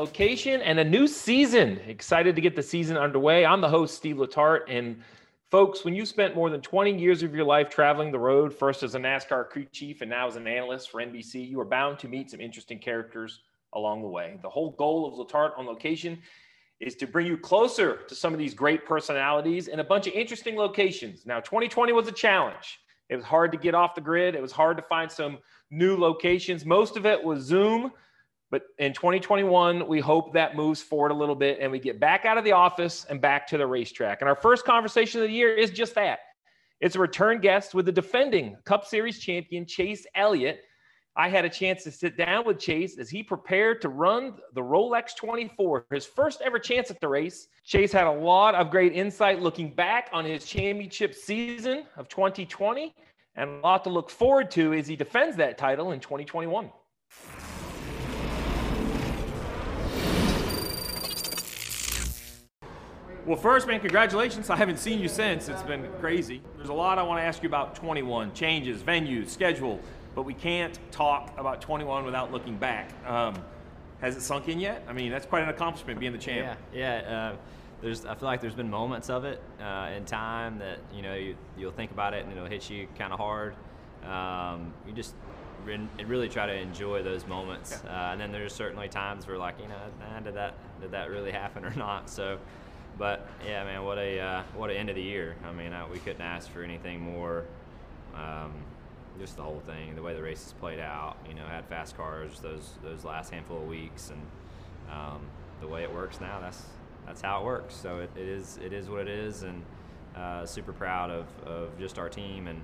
Location 0.00 0.62
and 0.62 0.80
a 0.80 0.84
new 0.84 1.06
season. 1.06 1.78
Excited 1.86 2.34
to 2.34 2.40
get 2.40 2.56
the 2.56 2.62
season 2.62 2.96
underway. 2.96 3.44
I'm 3.44 3.60
the 3.60 3.68
host, 3.68 3.98
Steve 3.98 4.16
Letarte. 4.16 4.62
And 4.66 5.02
folks, 5.50 5.84
when 5.84 5.94
you 5.94 6.06
spent 6.06 6.34
more 6.34 6.48
than 6.48 6.62
20 6.62 6.98
years 6.98 7.22
of 7.22 7.34
your 7.34 7.44
life 7.44 7.68
traveling 7.68 8.10
the 8.10 8.18
road, 8.18 8.50
first 8.54 8.82
as 8.82 8.94
a 8.94 8.98
NASCAR 8.98 9.50
crew 9.50 9.66
chief 9.72 10.00
and 10.00 10.08
now 10.08 10.26
as 10.26 10.36
an 10.36 10.46
analyst 10.46 10.90
for 10.90 11.02
NBC, 11.02 11.46
you 11.46 11.60
are 11.60 11.66
bound 11.66 11.98
to 11.98 12.08
meet 12.08 12.30
some 12.30 12.40
interesting 12.40 12.78
characters 12.78 13.40
along 13.74 14.00
the 14.00 14.08
way. 14.08 14.38
The 14.40 14.48
whole 14.48 14.70
goal 14.70 15.06
of 15.06 15.28
Letarte 15.28 15.58
on 15.58 15.66
location 15.66 16.18
is 16.80 16.94
to 16.94 17.06
bring 17.06 17.26
you 17.26 17.36
closer 17.36 17.98
to 18.08 18.14
some 18.14 18.32
of 18.32 18.38
these 18.38 18.54
great 18.54 18.86
personalities 18.86 19.68
and 19.68 19.82
a 19.82 19.84
bunch 19.84 20.06
of 20.06 20.14
interesting 20.14 20.56
locations. 20.56 21.26
Now, 21.26 21.40
2020 21.40 21.92
was 21.92 22.08
a 22.08 22.12
challenge. 22.12 22.80
It 23.10 23.16
was 23.16 23.24
hard 23.26 23.52
to 23.52 23.58
get 23.58 23.74
off 23.74 23.94
the 23.94 24.00
grid. 24.00 24.34
It 24.34 24.40
was 24.40 24.52
hard 24.52 24.78
to 24.78 24.82
find 24.84 25.12
some 25.12 25.36
new 25.70 25.94
locations. 25.94 26.64
Most 26.64 26.96
of 26.96 27.04
it 27.04 27.22
was 27.22 27.42
Zoom. 27.42 27.92
But 28.50 28.62
in 28.78 28.92
2021, 28.92 29.86
we 29.86 30.00
hope 30.00 30.32
that 30.34 30.56
moves 30.56 30.82
forward 30.82 31.12
a 31.12 31.14
little 31.14 31.36
bit 31.36 31.58
and 31.60 31.70
we 31.70 31.78
get 31.78 32.00
back 32.00 32.24
out 32.24 32.36
of 32.36 32.44
the 32.44 32.52
office 32.52 33.06
and 33.08 33.20
back 33.20 33.46
to 33.48 33.58
the 33.58 33.66
racetrack. 33.66 34.20
And 34.20 34.28
our 34.28 34.34
first 34.34 34.64
conversation 34.64 35.20
of 35.22 35.28
the 35.28 35.32
year 35.32 35.54
is 35.54 35.70
just 35.70 35.94
that 35.94 36.18
it's 36.80 36.96
a 36.96 36.98
return 36.98 37.40
guest 37.40 37.74
with 37.74 37.86
the 37.86 37.92
defending 37.92 38.56
Cup 38.64 38.86
Series 38.86 39.18
champion, 39.20 39.66
Chase 39.66 40.06
Elliott. 40.14 40.62
I 41.14 41.28
had 41.28 41.44
a 41.44 41.50
chance 41.50 41.84
to 41.84 41.90
sit 41.90 42.16
down 42.16 42.46
with 42.46 42.58
Chase 42.58 42.98
as 42.98 43.10
he 43.10 43.22
prepared 43.22 43.82
to 43.82 43.88
run 43.88 44.34
the 44.54 44.62
Rolex 44.62 45.14
24, 45.16 45.86
his 45.90 46.06
first 46.06 46.40
ever 46.40 46.58
chance 46.58 46.90
at 46.90 47.00
the 47.00 47.08
race. 47.08 47.48
Chase 47.64 47.92
had 47.92 48.06
a 48.06 48.12
lot 48.12 48.54
of 48.54 48.70
great 48.70 48.94
insight 48.94 49.40
looking 49.40 49.74
back 49.74 50.08
on 50.12 50.24
his 50.24 50.44
championship 50.44 51.14
season 51.14 51.84
of 51.96 52.08
2020 52.08 52.94
and 53.36 53.50
a 53.50 53.60
lot 53.60 53.84
to 53.84 53.90
look 53.90 54.10
forward 54.10 54.50
to 54.52 54.72
as 54.72 54.86
he 54.86 54.96
defends 54.96 55.36
that 55.36 55.58
title 55.58 55.92
in 55.92 56.00
2021. 56.00 56.70
Well, 63.30 63.38
first, 63.38 63.68
man, 63.68 63.78
congratulations. 63.78 64.50
I 64.50 64.56
haven't 64.56 64.80
seen 64.80 64.98
you 64.98 65.06
since. 65.06 65.48
It's 65.48 65.62
been 65.62 65.86
crazy. 66.00 66.42
There's 66.56 66.68
a 66.68 66.72
lot 66.74 66.98
I 66.98 67.04
want 67.04 67.20
to 67.20 67.22
ask 67.22 67.44
you 67.44 67.48
about 67.48 67.76
21 67.76 68.34
changes, 68.34 68.82
venues, 68.82 69.28
schedule, 69.28 69.78
but 70.16 70.22
we 70.22 70.34
can't 70.34 70.76
talk 70.90 71.32
about 71.38 71.60
21 71.60 72.04
without 72.04 72.32
looking 72.32 72.56
back. 72.56 72.90
Um, 73.06 73.36
has 74.00 74.16
it 74.16 74.22
sunk 74.22 74.48
in 74.48 74.58
yet? 74.58 74.84
I 74.88 74.92
mean, 74.92 75.12
that's 75.12 75.26
quite 75.26 75.44
an 75.44 75.48
accomplishment 75.48 76.00
being 76.00 76.10
the 76.10 76.18
champ. 76.18 76.58
Yeah, 76.72 77.02
yeah. 77.04 77.30
Uh, 77.30 77.36
there's, 77.80 78.04
I 78.04 78.16
feel 78.16 78.26
like 78.26 78.40
there's 78.40 78.56
been 78.56 78.68
moments 78.68 79.08
of 79.08 79.24
it 79.24 79.40
uh, 79.62 79.92
in 79.96 80.04
time 80.06 80.58
that 80.58 80.80
you 80.92 81.02
know 81.02 81.14
you, 81.14 81.36
will 81.56 81.70
think 81.70 81.92
about 81.92 82.14
it 82.14 82.24
and 82.24 82.32
it'll 82.32 82.48
hit 82.48 82.68
you 82.68 82.88
kind 82.98 83.12
of 83.12 83.20
hard. 83.20 83.54
Um, 84.04 84.74
you 84.84 84.92
just 84.92 85.14
really 85.64 86.28
try 86.28 86.46
to 86.46 86.54
enjoy 86.54 87.04
those 87.04 87.24
moments, 87.28 87.80
uh, 87.84 88.08
and 88.10 88.20
then 88.20 88.32
there's 88.32 88.52
certainly 88.52 88.88
times 88.88 89.28
where 89.28 89.38
like 89.38 89.54
you 89.60 89.68
know, 89.68 89.78
nah, 90.00 90.18
did 90.18 90.34
that 90.34 90.54
did 90.80 90.90
that 90.90 91.10
really 91.10 91.30
happen 91.30 91.64
or 91.64 91.70
not? 91.76 92.10
So 92.10 92.40
but 93.00 93.26
yeah, 93.46 93.64
man, 93.64 93.82
what 93.82 93.96
a 93.96 94.20
uh, 94.20 94.42
what 94.54 94.68
an 94.68 94.76
end 94.76 94.90
of 94.90 94.94
the 94.94 95.02
year. 95.02 95.34
I 95.48 95.52
mean, 95.52 95.72
I, 95.72 95.88
we 95.88 95.98
couldn't 95.98 96.20
ask 96.20 96.50
for 96.52 96.62
anything 96.62 97.00
more. 97.00 97.46
Um, 98.14 98.52
just 99.18 99.36
the 99.36 99.42
whole 99.42 99.62
thing, 99.66 99.96
the 99.96 100.02
way 100.02 100.14
the 100.14 100.22
race 100.22 100.38
races 100.38 100.54
played 100.60 100.78
out. 100.78 101.16
You 101.26 101.34
know, 101.34 101.46
had 101.46 101.64
fast 101.64 101.96
cars 101.96 102.40
those 102.40 102.74
those 102.82 103.02
last 103.02 103.30
handful 103.30 103.56
of 103.56 103.68
weeks, 103.68 104.10
and 104.10 104.20
um, 104.94 105.22
the 105.62 105.66
way 105.66 105.82
it 105.82 105.92
works 105.92 106.20
now, 106.20 106.40
that's 106.40 106.62
that's 107.06 107.22
how 107.22 107.40
it 107.40 107.46
works. 107.46 107.74
So 107.74 108.00
it, 108.00 108.10
it 108.16 108.28
is 108.28 108.58
it 108.62 108.74
is 108.74 108.90
what 108.90 109.00
it 109.00 109.08
is, 109.08 109.44
and 109.44 109.62
uh, 110.14 110.44
super 110.44 110.74
proud 110.74 111.10
of, 111.10 111.26
of 111.46 111.78
just 111.78 111.98
our 111.98 112.10
team 112.10 112.48
and 112.48 112.60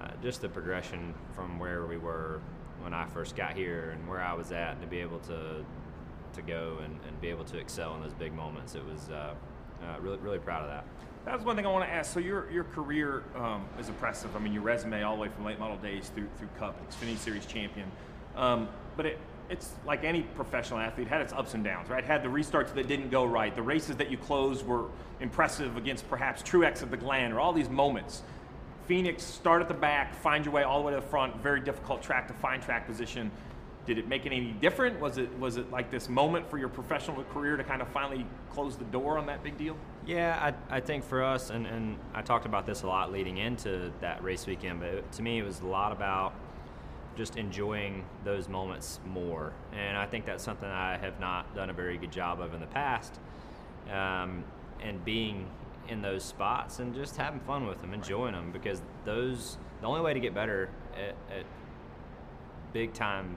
uh, 0.00 0.08
just 0.22 0.40
the 0.40 0.48
progression 0.48 1.12
from 1.34 1.58
where 1.58 1.84
we 1.84 1.98
were 1.98 2.40
when 2.80 2.94
I 2.94 3.04
first 3.06 3.36
got 3.36 3.54
here 3.54 3.90
and 3.90 4.08
where 4.08 4.22
I 4.22 4.32
was 4.32 4.52
at 4.52 4.80
to 4.80 4.86
be 4.86 5.00
able 5.00 5.18
to 5.20 5.62
to 6.32 6.42
go 6.42 6.78
and, 6.82 6.98
and 7.06 7.20
be 7.20 7.28
able 7.28 7.44
to 7.44 7.58
excel 7.58 7.94
in 7.96 8.02
those 8.02 8.14
big 8.14 8.32
moments. 8.32 8.74
It 8.74 8.84
was 8.86 9.10
uh, 9.10 9.34
uh, 9.82 10.00
really, 10.00 10.18
really 10.18 10.38
proud 10.38 10.62
of 10.62 10.68
that. 10.68 10.84
That 11.24 11.36
was 11.36 11.44
one 11.44 11.56
thing 11.56 11.66
I 11.66 11.70
want 11.70 11.84
to 11.84 11.90
ask. 11.90 12.12
So 12.12 12.20
your 12.20 12.50
your 12.50 12.64
career 12.64 13.24
um, 13.36 13.66
is 13.78 13.88
impressive. 13.88 14.34
I 14.34 14.38
mean, 14.38 14.52
your 14.52 14.62
resume 14.62 15.02
all 15.02 15.16
the 15.16 15.22
way 15.22 15.28
from 15.28 15.44
late 15.44 15.58
model 15.58 15.76
days 15.76 16.10
through 16.14 16.28
through 16.38 16.48
Cup, 16.58 16.76
Xfinity 16.90 17.18
Series 17.18 17.46
champion. 17.46 17.90
Um, 18.36 18.68
but 18.96 19.06
it 19.06 19.18
it's 19.50 19.72
like 19.84 20.04
any 20.04 20.22
professional 20.22 20.78
athlete 20.78 21.08
had 21.08 21.20
its 21.20 21.32
ups 21.32 21.54
and 21.54 21.64
downs, 21.64 21.90
right? 21.90 22.04
Had 22.04 22.22
the 22.22 22.28
restarts 22.28 22.72
that 22.72 22.86
didn't 22.86 23.10
go 23.10 23.24
right, 23.24 23.54
the 23.54 23.62
races 23.62 23.96
that 23.96 24.10
you 24.10 24.16
closed 24.16 24.64
were 24.64 24.86
impressive 25.18 25.76
against 25.76 26.08
perhaps 26.08 26.40
Truex 26.40 26.82
of 26.82 26.90
the 26.90 26.96
Glen, 26.96 27.32
or 27.32 27.40
all 27.40 27.52
these 27.52 27.68
moments. 27.68 28.22
Phoenix, 28.86 29.22
start 29.22 29.60
at 29.60 29.68
the 29.68 29.74
back, 29.74 30.14
find 30.14 30.44
your 30.44 30.54
way 30.54 30.62
all 30.62 30.80
the 30.80 30.86
way 30.86 30.94
to 30.94 31.00
the 31.00 31.06
front. 31.06 31.36
Very 31.42 31.60
difficult 31.60 32.02
track 32.02 32.26
to 32.28 32.34
find 32.34 32.62
track 32.62 32.86
position 32.86 33.30
did 33.90 33.98
it 33.98 34.06
make 34.06 34.24
it 34.24 34.30
any 34.30 34.52
different? 34.52 35.00
Was 35.00 35.18
it 35.18 35.36
was 35.40 35.56
it 35.56 35.68
like 35.72 35.90
this 35.90 36.08
moment 36.08 36.48
for 36.48 36.58
your 36.58 36.68
professional 36.68 37.24
career 37.24 37.56
to 37.56 37.64
kind 37.64 37.82
of 37.82 37.88
finally 37.88 38.24
close 38.48 38.76
the 38.76 38.84
door 38.84 39.18
on 39.18 39.26
that 39.26 39.42
big 39.42 39.58
deal? 39.58 39.76
Yeah, 40.06 40.52
I, 40.70 40.76
I 40.76 40.78
think 40.78 41.02
for 41.02 41.24
us, 41.24 41.50
and, 41.50 41.66
and 41.66 41.96
I 42.14 42.22
talked 42.22 42.46
about 42.46 42.66
this 42.66 42.84
a 42.84 42.86
lot 42.86 43.10
leading 43.10 43.38
into 43.38 43.90
that 44.00 44.22
race 44.22 44.46
weekend, 44.46 44.78
but 44.78 45.10
to 45.10 45.22
me 45.22 45.40
it 45.40 45.42
was 45.42 45.58
a 45.58 45.66
lot 45.66 45.90
about 45.90 46.34
just 47.16 47.36
enjoying 47.36 48.04
those 48.22 48.48
moments 48.48 49.00
more. 49.08 49.52
And 49.72 49.96
I 49.96 50.06
think 50.06 50.24
that's 50.24 50.44
something 50.44 50.68
I 50.68 50.96
have 50.96 51.18
not 51.18 51.52
done 51.56 51.68
a 51.68 51.72
very 51.72 51.98
good 51.98 52.12
job 52.12 52.40
of 52.40 52.54
in 52.54 52.60
the 52.60 52.66
past. 52.66 53.18
Um, 53.92 54.44
and 54.80 55.04
being 55.04 55.48
in 55.88 56.00
those 56.00 56.22
spots 56.22 56.78
and 56.78 56.94
just 56.94 57.16
having 57.16 57.40
fun 57.40 57.66
with 57.66 57.80
them, 57.80 57.92
enjoying 57.92 58.34
them, 58.34 58.52
because 58.52 58.82
those 59.04 59.58
the 59.80 59.88
only 59.88 60.00
way 60.00 60.14
to 60.14 60.20
get 60.20 60.32
better 60.32 60.68
at, 60.94 61.16
at 61.36 61.44
big 62.72 62.92
time 62.94 63.36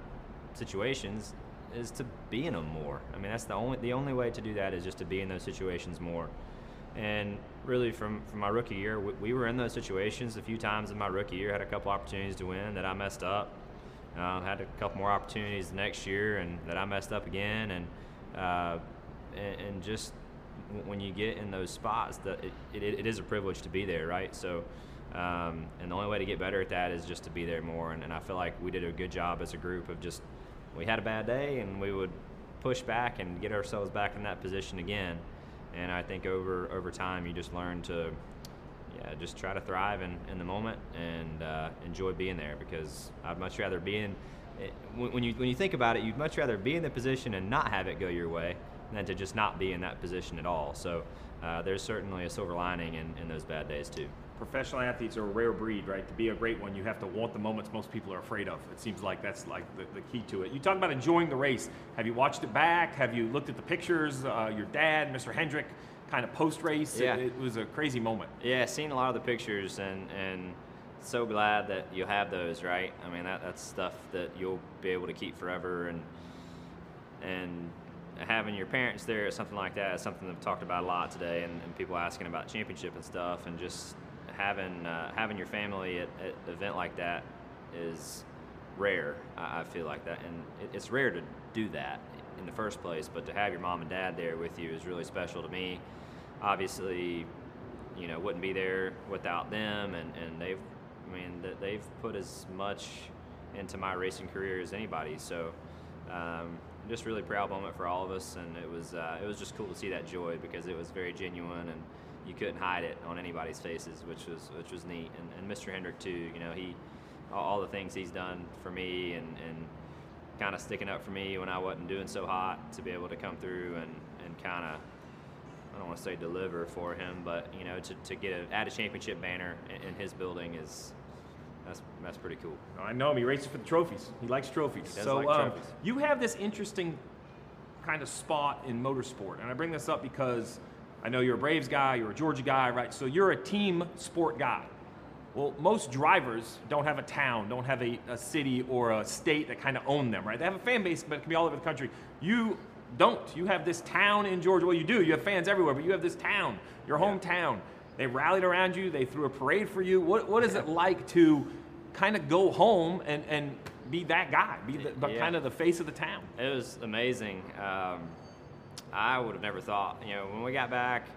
situations 0.54 1.34
is 1.76 1.92
to 1.92 2.06
be 2.30 2.46
in 2.46 2.54
them 2.54 2.68
more. 2.68 3.02
I 3.14 3.18
mean, 3.18 3.32
that's 3.32 3.46
the 3.46 3.54
only 3.54 3.78
the 3.80 3.94
only 3.94 4.14
way 4.14 4.30
to 4.32 4.42
do 4.42 4.54
that 4.56 4.74
is 4.74 4.84
just 4.84 4.98
to 5.00 5.06
be 5.06 5.22
in 5.22 5.30
those 5.30 5.44
situations 5.44 6.00
more. 6.00 6.30
And 6.96 7.38
really, 7.66 7.92
from 7.92 8.22
from 8.30 8.40
my 8.40 8.50
rookie 8.50 8.76
year, 8.76 9.00
we, 9.00 9.14
we 9.14 9.34
were 9.34 9.48
in 9.48 9.58
those 9.58 9.74
situations 9.74 10.38
a 10.38 10.42
few 10.42 10.58
times 10.58 10.92
in 10.92 10.98
my 10.98 11.08
rookie 11.08 11.38
year. 11.38 11.52
Had 11.52 11.62
a 11.62 11.66
couple 11.66 11.92
opportunities 11.92 12.36
to 12.38 12.46
win 12.46 12.76
that 12.76 12.86
I 12.86 12.94
messed 12.94 13.24
up. 13.24 13.52
Uh, 14.18 14.42
had 14.42 14.62
a 14.62 14.66
couple 14.80 15.00
more 15.00 15.12
opportunities 15.12 15.72
next 15.72 16.06
year, 16.06 16.38
and 16.38 16.60
that 16.68 16.78
I 16.78 16.86
messed 16.86 17.12
up 17.12 17.26
again. 17.26 17.72
And 17.72 17.88
uh, 18.38 18.80
and, 19.36 19.62
and, 19.62 19.84
just 19.84 20.14
when 20.86 21.00
you 21.00 21.12
get 21.12 21.38
in 21.38 21.50
those 21.50 21.70
spots, 21.72 22.18
that 22.18 22.44
it, 22.44 22.52
it, 22.74 22.84
it 23.00 23.08
is 23.08 23.18
a 23.20 23.24
privilege 23.24 23.62
to 23.64 23.70
be 23.70 23.86
there, 23.86 24.08
right? 24.08 24.36
So. 24.36 24.64
Um, 25.14 25.68
and 25.80 25.92
the 25.92 25.96
only 25.96 26.08
way 26.08 26.18
to 26.18 26.26
get 26.26 26.40
better 26.40 26.60
at 26.60 26.70
that 26.70 26.90
is 26.90 27.06
just 27.06 27.24
to 27.26 27.30
be 27.30 27.46
there 27.46 27.62
more. 27.62 27.92
And, 27.92 28.04
and 28.04 28.12
I 28.12 28.20
feel 28.20 28.36
like 28.36 28.60
we 28.64 28.72
did 28.72 28.84
a 28.84 28.92
good 28.92 29.12
job 29.12 29.44
as 29.44 29.54
a 29.54 29.58
group 29.58 29.88
of 29.90 30.02
just 30.02 30.24
we 30.78 30.86
had 30.86 31.00
a 31.00 31.02
bad 31.02 31.26
day 31.26 31.60
and 31.60 31.80
we 31.80 31.92
would 31.92 32.12
push 32.62 32.82
back 32.82 33.20
and 33.20 33.42
get 33.42 33.52
ourselves 33.52 33.90
back 33.90 34.16
in 34.16 34.24
that 34.24 34.42
position 34.42 34.80
again. 34.80 35.18
And 35.76 35.92
I 35.92 36.04
think 36.04 36.26
over 36.26 36.70
over 36.72 36.92
time, 36.92 37.26
you 37.26 37.34
just 37.34 37.54
learn 37.54 37.82
to, 37.84 38.12
yeah, 38.98 39.14
just 39.20 39.38
try 39.38 39.54
to 39.54 39.62
thrive 39.62 40.02
in, 40.02 40.18
in 40.32 40.38
the 40.38 40.44
moment 40.44 40.80
and 40.96 41.44
uh, 41.44 41.70
enjoy 41.86 42.14
being 42.14 42.38
there 42.38 42.56
because 42.60 43.12
I'd 43.24 43.40
much 43.40 43.60
rather 43.60 43.80
be 43.80 43.98
in. 43.98 44.16
Eh, 44.62 44.68
when 44.96 45.24
you 45.24 45.34
when 45.34 45.50
you 45.50 45.56
think 45.56 45.74
about 45.74 45.98
it, 45.98 46.04
you'd 46.04 46.18
much 46.18 46.38
rather 46.38 46.58
be 46.58 46.76
in 46.76 46.84
the 46.84 46.90
position 46.90 47.34
and 47.34 47.50
not 47.50 47.70
have 47.70 47.88
it 47.88 48.00
go 48.00 48.08
your 48.08 48.30
way 48.30 48.56
than 48.94 49.06
to 49.06 49.16
just 49.16 49.36
not 49.36 49.58
be 49.58 49.74
in 49.74 49.82
that 49.82 50.00
position 50.00 50.38
at 50.38 50.46
all. 50.46 50.76
So 50.76 51.04
uh, 51.42 51.64
there's 51.64 51.82
certainly 51.82 52.26
a 52.26 52.30
silver 52.30 52.54
lining 52.54 52.94
in, 52.94 53.16
in 53.20 53.28
those 53.28 53.44
bad 53.44 53.68
days 53.68 53.90
too 53.90 54.08
professional 54.46 54.82
athletes 54.82 55.16
are 55.16 55.24
a 55.24 55.28
rare 55.28 55.54
breed, 55.54 55.88
right? 55.88 56.06
To 56.06 56.14
be 56.16 56.30
a 56.30 56.36
great 56.36 56.60
one, 56.62 56.76
you 56.76 56.84
have 56.84 57.00
to 57.00 57.08
want 57.08 57.32
the 57.34 57.40
moments 57.40 57.70
most 57.74 57.90
people 57.92 58.14
are 58.14 58.20
afraid 58.20 58.50
of. 58.50 58.60
It 58.72 58.80
seems 58.80 59.02
like 59.02 59.22
that's 59.22 59.48
like 59.48 59.64
the, 59.78 59.86
the 59.94 60.02
key 60.12 60.24
to 60.28 60.44
it. 60.44 60.52
You 60.52 60.60
talk 60.60 60.76
about 60.76 60.92
enjoying 60.92 61.30
the 61.30 61.36
race. 61.36 61.70
Have 61.96 62.06
you 62.06 62.14
watched 62.14 62.44
it 62.44 62.54
back? 62.54 62.94
Have 62.96 63.16
you 63.16 63.28
looked 63.30 63.50
at 63.50 63.56
the 63.56 63.62
pictures? 63.62 64.26
Uh, 64.26 64.52
your 64.56 64.66
dad, 64.68 65.14
Mr. 65.14 65.34
Hendrick, 65.34 65.68
kind 66.12 66.26
of 66.26 66.34
post 66.34 66.62
race. 66.62 67.00
Yeah. 67.00 67.16
It, 67.16 67.28
it, 67.28 67.38
was 67.40 67.56
a 67.56 67.66
crazy 67.66 68.00
moment. 68.00 68.30
Yeah, 68.44 68.66
seen 68.66 68.92
a 68.92 68.96
lot 68.96 69.08
of 69.10 69.14
the 69.14 69.22
pictures 69.22 69.80
and 69.80 70.12
and 70.12 70.54
so 71.00 71.26
glad 71.26 71.68
that 71.70 71.88
you 71.94 72.06
have 72.06 72.30
those, 72.30 72.64
right? 72.64 72.94
I 73.06 73.10
mean, 73.10 73.24
that, 73.26 73.42
that's 73.44 73.62
stuff 73.62 73.94
that 74.12 74.32
you'll 74.38 74.60
be 74.82 74.90
able 74.90 75.08
to 75.08 75.14
keep 75.14 75.38
forever 75.38 75.88
and 75.88 76.02
and 77.22 77.70
having 78.18 78.56
your 78.56 78.68
parents 78.68 79.06
there 79.06 79.28
at 79.28 79.34
something 79.34 79.56
like 79.56 79.76
that 79.76 79.96
is 79.96 80.02
something 80.02 80.30
I've 80.30 80.40
talked 80.42 80.64
about 80.64 80.84
a 80.84 80.86
lot 80.86 81.12
today, 81.12 81.44
and, 81.44 81.62
and 81.64 81.78
people 81.78 81.98
asking 81.98 82.28
about 82.28 82.48
championship 82.48 82.94
and 82.96 83.04
stuff, 83.04 83.48
and 83.48 83.58
just 83.58 83.96
having 84.38 84.86
uh, 84.86 85.12
having 85.16 85.38
your 85.38 85.48
family 85.48 86.00
at, 86.00 86.10
at 86.20 86.34
an 86.48 86.54
event 86.54 86.76
like 86.76 86.96
that 86.98 87.24
is 87.76 88.24
rare. 88.78 89.16
I, 89.38 89.62
I 89.62 89.64
feel 89.64 89.86
like 89.86 90.06
that, 90.06 90.20
and 90.26 90.44
it, 90.62 90.76
it's 90.76 90.92
rare 90.92 91.12
to 91.12 91.22
do 91.54 91.70
that 91.70 92.00
in 92.40 92.46
the 92.46 92.52
first 92.52 92.82
place. 92.82 93.10
But 93.12 93.26
to 93.28 93.34
have 93.34 93.52
your 93.52 93.62
mom 93.62 93.82
and 93.82 93.90
dad 93.90 94.18
there 94.18 94.38
with 94.38 94.58
you 94.60 94.72
is 94.72 94.86
really 94.86 95.04
special 95.04 95.42
to 95.42 95.50
me. 95.50 95.80
Obviously, 96.42 97.26
you 97.98 98.08
know, 98.08 98.20
wouldn't 98.20 98.42
be 98.42 98.54
there 98.54 98.94
without 99.10 99.50
them, 99.50 99.94
and, 99.94 100.12
and 100.16 100.42
they've, 100.42 100.58
I 101.10 101.16
mean, 101.16 101.44
they've 101.62 101.84
put 102.02 102.16
as 102.16 102.46
much 102.56 102.90
into 103.58 103.78
my 103.78 103.94
racing 103.94 104.28
career 104.28 104.62
as 104.62 104.74
anybody. 104.74 105.16
So, 105.18 105.54
um, 106.12 106.58
just 106.90 107.06
really 107.06 107.22
proud 107.22 107.50
moment 107.50 107.78
for 107.78 107.88
all 107.88 108.04
of 108.04 108.12
us, 108.12 108.36
and 108.36 108.58
it 108.58 108.70
was 108.70 108.94
uh, 108.94 109.20
it 109.24 109.26
was 109.26 109.38
just 109.38 109.56
cool 109.56 109.68
to 109.68 109.76
see 109.76 109.90
that 109.92 110.06
joy 110.06 110.38
because 110.42 110.68
it 110.68 110.78
was 110.78 110.90
very 110.90 111.14
genuine, 111.14 111.70
and 111.70 111.82
you 112.28 112.34
couldn't 112.34 112.58
hide 112.58 112.84
it 112.84 112.98
on 113.08 113.20
anybody's 113.20 113.60
faces, 113.60 114.04
which 114.08 114.26
was 114.28 114.50
which 114.58 114.72
was 114.72 114.86
neat. 114.86 115.12
And, 115.18 115.30
and 115.38 115.50
Mr. 115.50 115.72
Hendrick 115.72 116.00
too, 116.00 116.30
you 116.34 116.40
know, 116.40 116.52
he 116.52 116.76
all 117.34 117.62
the 117.62 117.68
things 117.68 117.94
he's 117.94 118.12
done 118.12 118.46
for 118.62 118.70
me, 118.70 119.14
and, 119.14 119.28
and 119.48 119.66
kind 120.40 120.56
of 120.56 120.62
sticking 120.62 120.90
up 120.90 121.04
for 121.04 121.12
me 121.12 121.38
when 121.38 121.50
I 121.50 121.58
wasn't 121.58 121.88
doing 121.88 122.08
so 122.08 122.26
hot 122.26 122.74
to 122.74 122.82
be 122.82 122.92
able 122.92 123.08
to 123.10 123.16
come 123.16 123.38
through 123.38 123.76
and, 123.76 123.96
and 124.26 124.44
kind 124.44 124.66
of 124.66 124.80
I 125.74 125.80
don't 125.80 125.88
want 125.88 125.98
to 125.98 126.04
say 126.04 126.16
deliver 126.16 126.66
for 126.66 126.94
him, 126.94 127.22
but 127.26 127.52
you 127.58 127.66
know 127.66 127.80
to, 127.80 127.94
to 127.94 128.16
get 128.16 128.34
a, 128.34 128.54
add 128.54 128.68
a 128.68 128.72
championship 128.72 129.22
banner 129.22 129.56
in, 129.70 129.90
in 129.90 129.96
his 129.96 130.14
building 130.14 130.56
is 130.56 130.94
that's 131.66 131.82
that's 132.04 132.18
pretty 132.18 132.38
cool. 132.38 132.58
I 132.80 132.94
know 132.94 133.12
him. 133.12 133.18
He 133.18 133.24
races 133.24 133.48
for 133.48 133.58
the 133.58 133.66
trophies. 133.66 134.12
He 134.22 134.28
likes 134.28 134.50
trophies. 134.50 134.96
He 134.96 135.02
so 135.02 135.18
like 135.18 135.28
um, 135.28 135.52
trophies. 135.52 135.72
you 135.84 135.98
have 136.00 136.20
this 136.20 136.36
interesting 136.36 136.98
kind 137.86 138.02
of 138.02 138.10
spot 138.10 138.64
in 138.68 138.82
motorsport, 138.82 139.42
and 139.42 139.50
I 139.50 139.54
bring 139.54 139.72
this 139.72 139.90
up 139.90 140.04
because 140.04 140.60
I 141.04 141.10
know 141.10 141.20
you're 141.20 141.36
a 141.36 141.38
Braves 141.38 141.68
guy, 141.68 141.96
you're 141.96 142.12
a 142.12 142.16
Georgia 142.16 142.42
guy, 142.44 142.70
right? 142.70 142.94
So 142.94 143.06
you're 143.06 143.32
a 143.32 143.36
team 143.38 143.84
sport 143.98 144.40
guy. 144.40 144.64
Well, 145.36 145.54
most 145.60 145.92
drivers 145.92 146.60
don't 146.70 146.86
have 146.86 147.00
a 147.00 147.02
town, 147.02 147.50
don't 147.50 147.66
have 147.66 147.82
a, 147.82 148.00
a 148.08 148.18
city 148.18 148.64
or 148.70 148.92
a 148.92 149.04
state 149.06 149.48
that 149.50 149.60
kind 149.60 149.76
of 149.76 149.84
own 149.88 150.12
them, 150.12 150.26
right? 150.26 150.38
They 150.38 150.46
have 150.46 150.56
a 150.56 150.60
fan 150.60 150.84
base, 150.84 151.04
but 151.04 151.16
it 151.16 151.22
can 151.22 151.30
be 151.30 151.36
all 151.36 151.46
over 151.48 151.56
the 151.56 151.62
country. 151.62 151.90
You 152.22 152.58
don't. 152.98 153.20
You 153.36 153.46
have 153.48 153.66
this 153.66 153.82
town 153.82 154.28
in 154.28 154.42
Georgia. 154.42 154.66
Well, 154.68 154.76
you 154.76 154.84
do. 154.84 155.02
You 155.02 155.12
have 155.14 155.24
fans 155.24 155.48
everywhere, 155.48 155.74
but 155.74 155.84
you 155.84 155.92
have 155.92 156.04
this 156.04 156.16
town, 156.16 156.60
your 156.88 157.00
hometown. 157.00 157.60
They 157.98 158.06
rallied 158.08 158.44
around 158.44 158.76
you. 158.76 158.90
They 158.90 159.06
threw 159.06 159.26
a 159.26 159.30
parade 159.30 159.70
for 159.70 159.82
you. 159.82 160.00
What, 160.00 160.30
what 160.30 160.44
is 160.44 160.56
it 160.56 160.68
like 160.68 161.06
to 161.10 161.46
kind 161.94 162.16
of 162.16 162.30
go 162.30 162.52
home 162.52 163.02
and, 163.06 163.24
and 163.28 163.56
be 163.92 164.04
that 164.06 164.32
guy, 164.32 164.58
be 164.66 164.78
the, 164.78 164.92
the 165.00 165.08
Yeah. 165.10 165.20
kind 165.20 165.36
of 165.36 165.44
the 165.44 165.52
face 165.52 165.80
of 165.80 165.88
the 165.88 165.92
town? 165.92 166.24
It 166.38 166.54
was 166.56 166.78
amazing. 166.84 167.42
Um, 167.60 168.08
I 168.92 169.20
would 169.20 169.34
have 169.34 169.42
never 169.42 169.60
thought, 169.60 170.02
you 170.06 170.14
know, 170.14 170.28
when 170.32 170.44
we 170.44 170.54
got 170.54 170.70
back, 170.70 171.08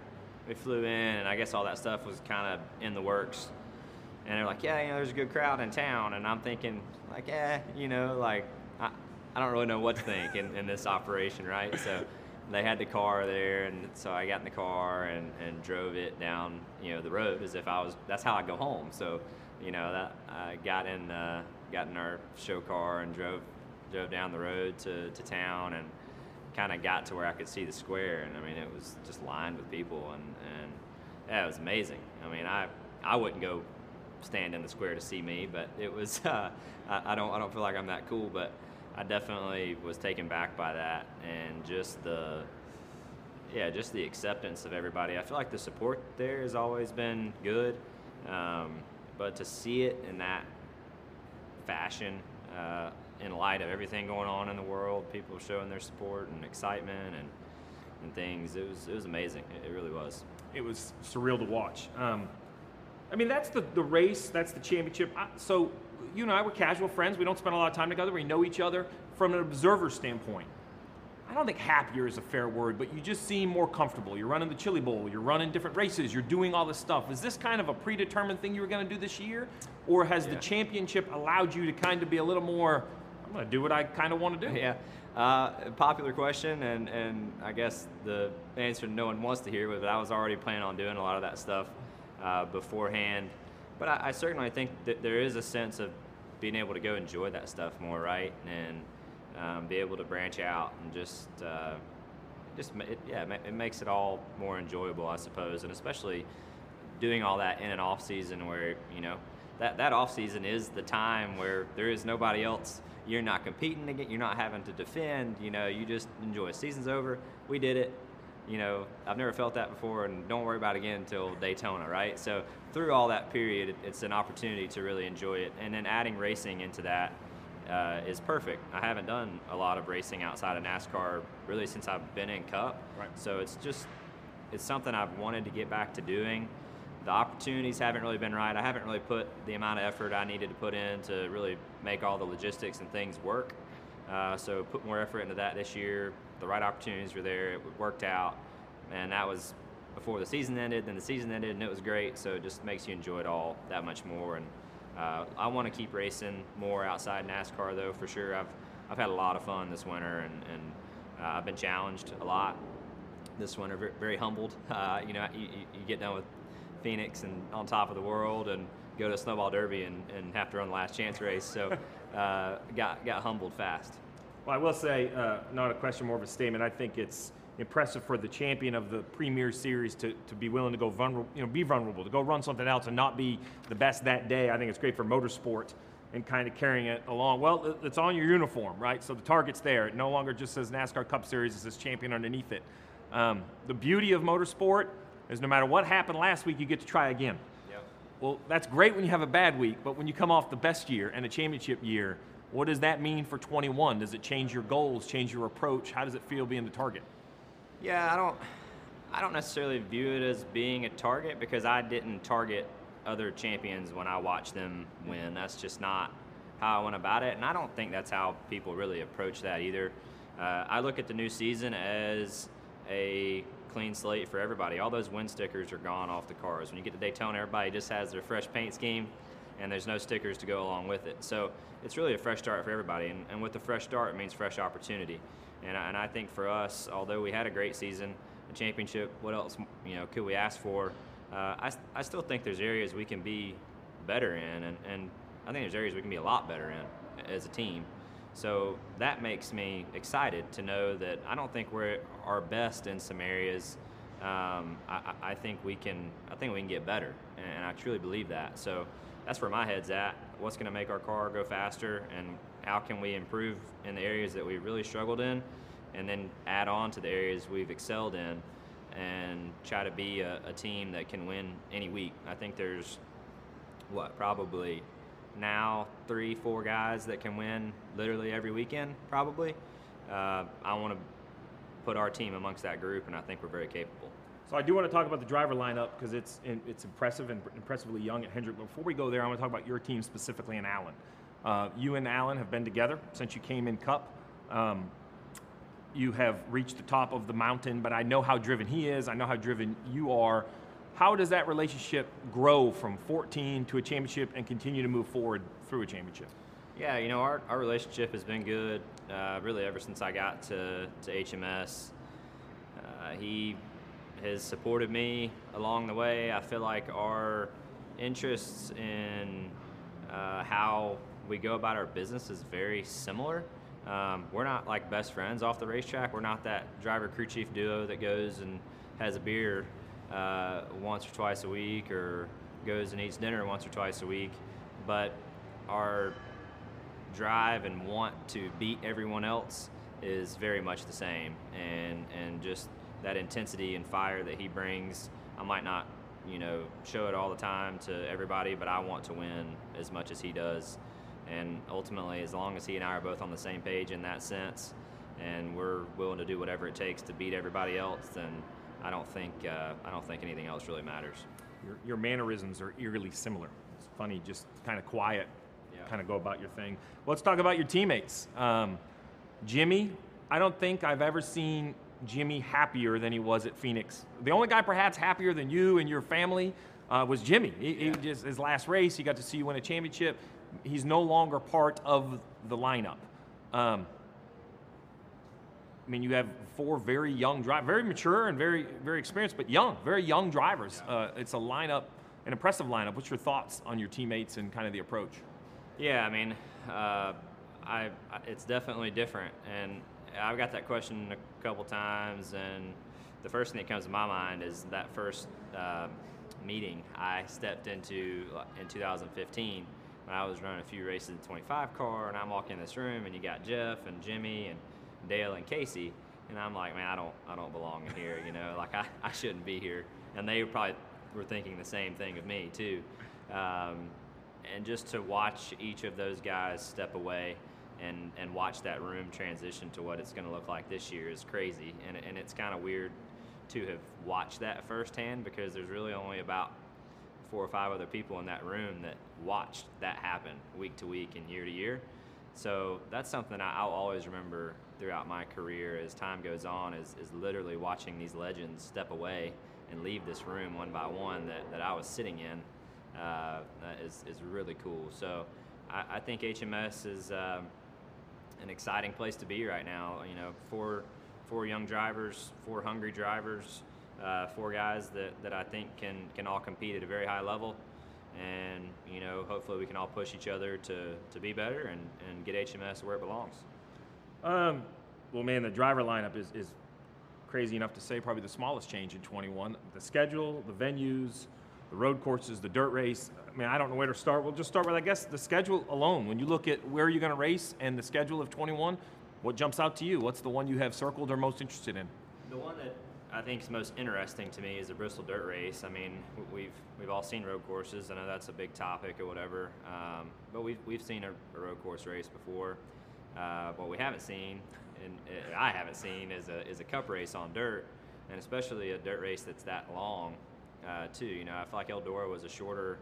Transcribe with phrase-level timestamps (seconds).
[0.48, 3.48] we flew in, and I guess all that stuff was kind of in the works.
[4.26, 6.14] And they're like, yeah, you know, there's a good crowd in town.
[6.14, 6.80] And I'm thinking,
[7.10, 8.46] like, eh, you know, like,
[8.80, 8.90] I,
[9.34, 11.78] I don't really know what to think in, in this operation, right?
[11.78, 12.04] So
[12.50, 15.96] they had the car there, and so I got in the car and, and drove
[15.96, 18.88] it down, you know, the road as if I was, that's how I go home.
[18.90, 19.20] So,
[19.62, 21.42] you know, that I got in, uh,
[21.72, 23.40] got in our show car and drove,
[23.92, 25.86] drove down the road to, to town and
[26.56, 28.22] kind of got to where I could see the square.
[28.22, 30.72] And I mean, it was just lined with people, and, and
[31.28, 32.00] yeah, it was amazing.
[32.24, 32.66] I mean, I,
[33.04, 33.62] I wouldn't go
[34.22, 36.50] stand in the square to see me, but it was, uh,
[36.88, 38.52] I, I don't, I don't feel like I'm that cool, but
[38.96, 42.42] I definitely was taken back by that and just the,
[43.54, 45.18] yeah, just the acceptance of everybody.
[45.18, 47.76] I feel like the support there has always been good,
[48.28, 48.76] um,
[49.18, 50.44] but to see it in that
[51.66, 52.20] fashion,
[52.56, 52.90] uh,
[53.20, 57.14] in light of everything going on in the world, people showing their support and excitement
[57.18, 57.28] and
[58.02, 59.42] and things, it was it was amazing.
[59.64, 60.24] It, really was.
[60.54, 61.88] it was surreal to watch.
[61.96, 62.28] Um,
[63.12, 65.12] I mean, that's the, the race, that's the championship.
[65.16, 65.70] I, so,
[66.14, 67.18] you and I, we're casual friends.
[67.18, 68.12] We don't spend a lot of time together.
[68.12, 70.48] We know each other from an observer standpoint.
[71.28, 74.16] I don't think happier is a fair word, but you just seem more comfortable.
[74.16, 77.10] You're running the Chili Bowl, you're running different races, you're doing all this stuff.
[77.10, 79.48] Is this kind of a predetermined thing you were going to do this year?
[79.88, 82.84] Or has the championship allowed you to kind of be a little more,
[83.26, 84.54] I'm going to do what I kind of want to do?
[84.54, 84.74] Yeah.
[85.16, 89.86] Uh, popular question, and, and I guess the answer no one wants to hear, but
[89.88, 91.66] I was already planning on doing a lot of that stuff
[92.22, 93.30] uh, beforehand.
[93.78, 95.90] But I, I certainly think that there is a sense of
[96.40, 98.32] being able to go enjoy that stuff more, right?
[98.46, 98.82] And
[99.38, 101.74] um, be able to branch out and just, uh,
[102.56, 106.26] just it, yeah, it it makes it all more enjoyable, I suppose, and especially
[107.00, 109.16] doing all that in an off season where you know
[109.58, 112.80] that that off season is the time where there is nobody else.
[113.06, 114.10] You're not competing again.
[114.10, 115.36] You're not having to defend.
[115.40, 116.52] You know, you just enjoy.
[116.52, 117.18] Season's over.
[117.48, 117.92] We did it.
[118.48, 121.88] You know, I've never felt that before, and don't worry about it again until Daytona,
[121.88, 122.16] right?
[122.16, 126.16] So through all that period, it's an opportunity to really enjoy it, and then adding
[126.16, 127.12] racing into that
[127.70, 128.62] uh, is perfect.
[128.72, 132.44] I haven't done a lot of racing outside of NASCAR really since I've been in
[132.44, 132.80] Cup.
[132.98, 133.08] Right.
[133.18, 133.86] So it's just
[134.52, 136.48] it's something I've wanted to get back to doing.
[137.06, 138.56] The opportunities haven't really been right.
[138.56, 141.56] I haven't really put the amount of effort I needed to put in to really
[141.84, 143.52] make all the logistics and things work.
[144.10, 146.12] Uh, so put more effort into that this year.
[146.40, 147.52] The right opportunities were there.
[147.52, 148.36] It worked out,
[148.92, 149.54] and that was
[149.94, 150.86] before the season ended.
[150.86, 152.18] Then the season ended, and it was great.
[152.18, 154.38] So it just makes you enjoy it all that much more.
[154.38, 154.46] And
[154.98, 158.34] uh, I want to keep racing more outside NASCAR, though for sure.
[158.34, 158.48] I've
[158.90, 160.72] I've had a lot of fun this winter, and, and
[161.20, 162.56] uh, I've been challenged a lot
[163.38, 163.92] this winter.
[164.00, 164.54] Very, humbled.
[164.70, 166.24] Uh, you know, you you get done with
[166.86, 168.64] Phoenix and on top of the world, and
[168.96, 171.42] go to snowball derby and, and have to run the last chance race.
[171.42, 171.76] So
[172.16, 173.94] uh, got got humbled fast.
[174.44, 176.62] Well, I will say, uh, not a question, more of a statement.
[176.62, 180.70] I think it's impressive for the champion of the Premier Series to, to be willing
[180.70, 183.40] to go vulnerable, you know, be vulnerable, to go run something else and not be
[183.68, 184.50] the best that day.
[184.50, 185.74] I think it's great for motorsport
[186.12, 187.40] and kind of carrying it along.
[187.40, 189.02] Well, it's on your uniform, right?
[189.02, 189.88] So the target's there.
[189.88, 192.62] It no longer just says NASCAR Cup Series, it says champion underneath it.
[193.12, 194.90] Um, the beauty of motorsport
[195.30, 197.38] is no matter what happened last week, you get to try again.
[197.70, 197.84] Yep.
[198.20, 200.56] Well, that's great when you have a bad week, but when you come off the
[200.56, 202.18] best year and a championship year,
[202.52, 203.98] what does that mean for 21?
[203.98, 205.92] Does it change your goals, change your approach?
[205.92, 207.02] How does it feel being the target?
[207.82, 208.36] Yeah, I don't
[209.12, 212.66] I don't necessarily view it as being a target because I didn't target
[213.06, 215.34] other champions when I watched them win.
[215.34, 216.12] That's just not
[216.58, 219.60] how I went about it, and I don't think that's how people really approach that
[219.60, 219.92] either.
[220.38, 222.48] Uh, I look at the new season as
[222.90, 223.44] a
[223.76, 224.78] clean slate for everybody.
[224.78, 226.70] All those win stickers are gone off the cars.
[226.70, 229.06] When you get to Daytona, everybody just has their fresh paint scheme,
[229.60, 231.22] and there's no stickers to go along with it.
[231.22, 231.50] So
[231.84, 234.32] it's really a fresh start for everybody, and, and with a fresh start, it means
[234.32, 235.20] fresh opportunity.
[235.62, 238.14] And I, and I think for us, although we had a great season,
[238.50, 240.92] a championship, what else you know could we ask for?
[241.30, 243.56] Uh, I, I still think there's areas we can be
[244.06, 245.10] better in, and, and
[245.46, 247.84] I think there's areas we can be a lot better in as a team.
[248.36, 253.00] So that makes me excited to know that I don't think we're our best in
[253.00, 253.78] some areas.
[254.20, 256.10] Um, I, I, think we can.
[256.30, 258.58] I think we can get better, and I truly believe that.
[258.58, 258.86] So
[259.24, 260.16] that's where my head's at.
[260.38, 264.02] What's going to make our car go faster, and how can we improve in the
[264.02, 265.42] areas that we really struggled in,
[265.94, 268.42] and then add on to the areas we've excelled in,
[268.98, 272.12] and try to be a, a team that can win any week.
[272.28, 272.98] I think there's
[273.90, 274.82] what probably
[275.38, 279.54] now three, four guys that can win literally every weekend, probably.
[280.10, 280.98] Uh, I want to
[281.84, 284.08] put our team amongst that group, and I think we're very capable.
[284.48, 287.42] So I do want to talk about the driver lineup because it's it's impressive and
[287.56, 288.56] impressively young at Hendrick.
[288.56, 290.94] But before we go there, I want to talk about your team specifically and Alan.
[291.44, 294.12] Uh, you and Alan have been together since you came in Cup.
[294.50, 294.88] Um,
[295.94, 299.08] you have reached the top of the mountain, but I know how driven he is.
[299.08, 300.44] I know how driven you are
[300.96, 305.42] how does that relationship grow from 14 to a championship and continue to move forward
[305.68, 306.28] through a championship?
[306.78, 310.42] Yeah, you know, our, our relationship has been good uh, really ever since I got
[310.44, 311.90] to, to HMS.
[312.78, 313.56] Uh, he
[314.22, 316.32] has supported me along the way.
[316.32, 317.50] I feel like our
[317.98, 319.50] interests in
[320.10, 320.96] uh, how
[321.28, 323.44] we go about our business is very similar.
[323.86, 326.14] Um, we're not like best friends off the racetrack.
[326.14, 328.58] We're not that driver crew chief duo that goes and
[328.98, 329.66] has a beer
[330.12, 332.28] uh, once or twice a week or
[332.66, 334.32] goes and eats dinner once or twice a week.
[334.86, 335.12] But
[335.68, 336.14] our
[337.14, 339.70] drive and want to beat everyone else
[340.02, 341.34] is very much the same.
[341.54, 342.68] And, and just
[343.02, 345.86] that intensity and fire that he brings, I might not,
[346.28, 349.92] you know, show it all the time to everybody, but I want to win as
[349.92, 350.78] much as he does.
[351.28, 354.02] And ultimately, as long as he and I are both on the same page in
[354.02, 354.74] that sense,
[355.20, 358.42] and we're willing to do whatever it takes to beat everybody else, then
[358.82, 361.16] I don't think uh, I don't think anything else really matters.
[361.64, 363.48] Your, your mannerisms are eerily similar.
[363.76, 365.26] It's funny, just kind of quiet,
[365.74, 365.86] yeah.
[365.88, 366.76] kind of go about your thing.
[367.06, 368.28] Let's talk about your teammates.
[368.36, 368.78] Um,
[369.44, 369.90] Jimmy,
[370.30, 374.04] I don't think I've ever seen Jimmy happier than he was at Phoenix.
[374.22, 376.54] The only guy perhaps happier than you and your family
[376.90, 377.52] uh, was Jimmy.
[377.58, 377.84] He, yeah.
[377.84, 380.16] he just his last race, he got to see you win a championship.
[380.62, 382.18] He's no longer part of
[382.48, 382.96] the lineup.
[383.52, 383.86] Um,
[385.86, 386.26] I mean, you have
[386.56, 390.82] four very young drivers, very mature and very very experienced, but young, very young drivers.
[390.86, 390.94] Yeah.
[390.94, 391.84] Uh, it's a lineup,
[392.26, 392.94] an impressive lineup.
[392.94, 395.12] What's your thoughts on your teammates and kind of the approach?
[395.78, 396.34] Yeah, I mean,
[396.68, 397.12] uh,
[397.64, 397.90] I,
[398.26, 399.80] it's definitely different, and
[400.20, 402.72] I've got that question a couple times, and
[403.22, 405.88] the first thing that comes to my mind is that first uh,
[406.44, 408.24] meeting I stepped into
[408.60, 409.66] in 2015
[410.06, 412.60] when I was running a few races in the 25 car, and I'm walking in
[412.60, 414.58] this room, and you got Jeff and Jimmy and
[415.08, 415.92] Dale and Casey,
[416.28, 418.18] and I'm like, man, I don't, I don't belong in here.
[418.24, 419.84] You know, like I, I shouldn't be here.
[420.16, 420.74] And they probably
[421.14, 422.82] were thinking the same thing of me too.
[423.32, 423.88] Um,
[424.54, 427.36] and just to watch each of those guys step away
[427.82, 431.10] and, and watch that room transition to what it's going to look like this year
[431.10, 431.74] is crazy.
[431.88, 432.92] And, and it's kind of weird
[433.50, 436.52] to have watched that firsthand because there's really only about
[437.30, 438.94] four or five other people in that room that
[439.24, 441.80] watched that happen week to week and year to year.
[442.34, 447.12] So that's something I'll always remember throughout my career as time goes on is, is
[447.12, 449.32] literally watching these legends step away
[449.70, 453.40] and leave this room one by one that, that I was sitting in uh,
[453.84, 454.86] is, is really cool.
[454.90, 455.26] So
[455.70, 457.46] I, I think HMS is um,
[458.42, 460.02] an exciting place to be right now.
[460.08, 460.84] You know, four,
[461.26, 463.62] four young drivers, four hungry drivers,
[464.02, 467.22] uh, four guys that, that I think can, can all compete at a very high
[467.22, 467.56] level
[468.18, 471.80] and you know hopefully we can all push each other to, to be better and,
[472.08, 473.34] and get HMS where it belongs.
[474.26, 474.62] Um,
[475.12, 476.48] well, man, the driver lineup is, is
[477.28, 479.56] crazy enough to say probably the smallest change in 21.
[479.72, 481.26] The schedule, the venues,
[481.70, 483.12] the road courses, the dirt race.
[483.32, 484.24] I mean, I don't know where to start.
[484.24, 486.08] We'll just start with, I guess, the schedule alone.
[486.08, 488.76] When you look at where you're going to race and the schedule of 21,
[489.22, 490.00] what jumps out to you?
[490.00, 491.86] What's the one you have circled or most interested in?
[492.28, 492.74] The one that
[493.12, 495.62] I think is most interesting to me is the Bristol Dirt Race.
[495.64, 495.98] I mean,
[496.32, 497.92] we've we've all seen road courses.
[497.92, 501.40] I know that's a big topic or whatever, um, but we've we've seen a, a,
[501.40, 502.58] road course race before.
[503.16, 504.40] Uh, what we haven't seen,
[504.84, 507.66] and uh, I haven't seen, is a is a Cup race on dirt,
[508.10, 510.14] and especially a dirt race that's that long,
[510.66, 511.06] uh, too.
[511.06, 512.78] You know, I feel like Eldora was a shorter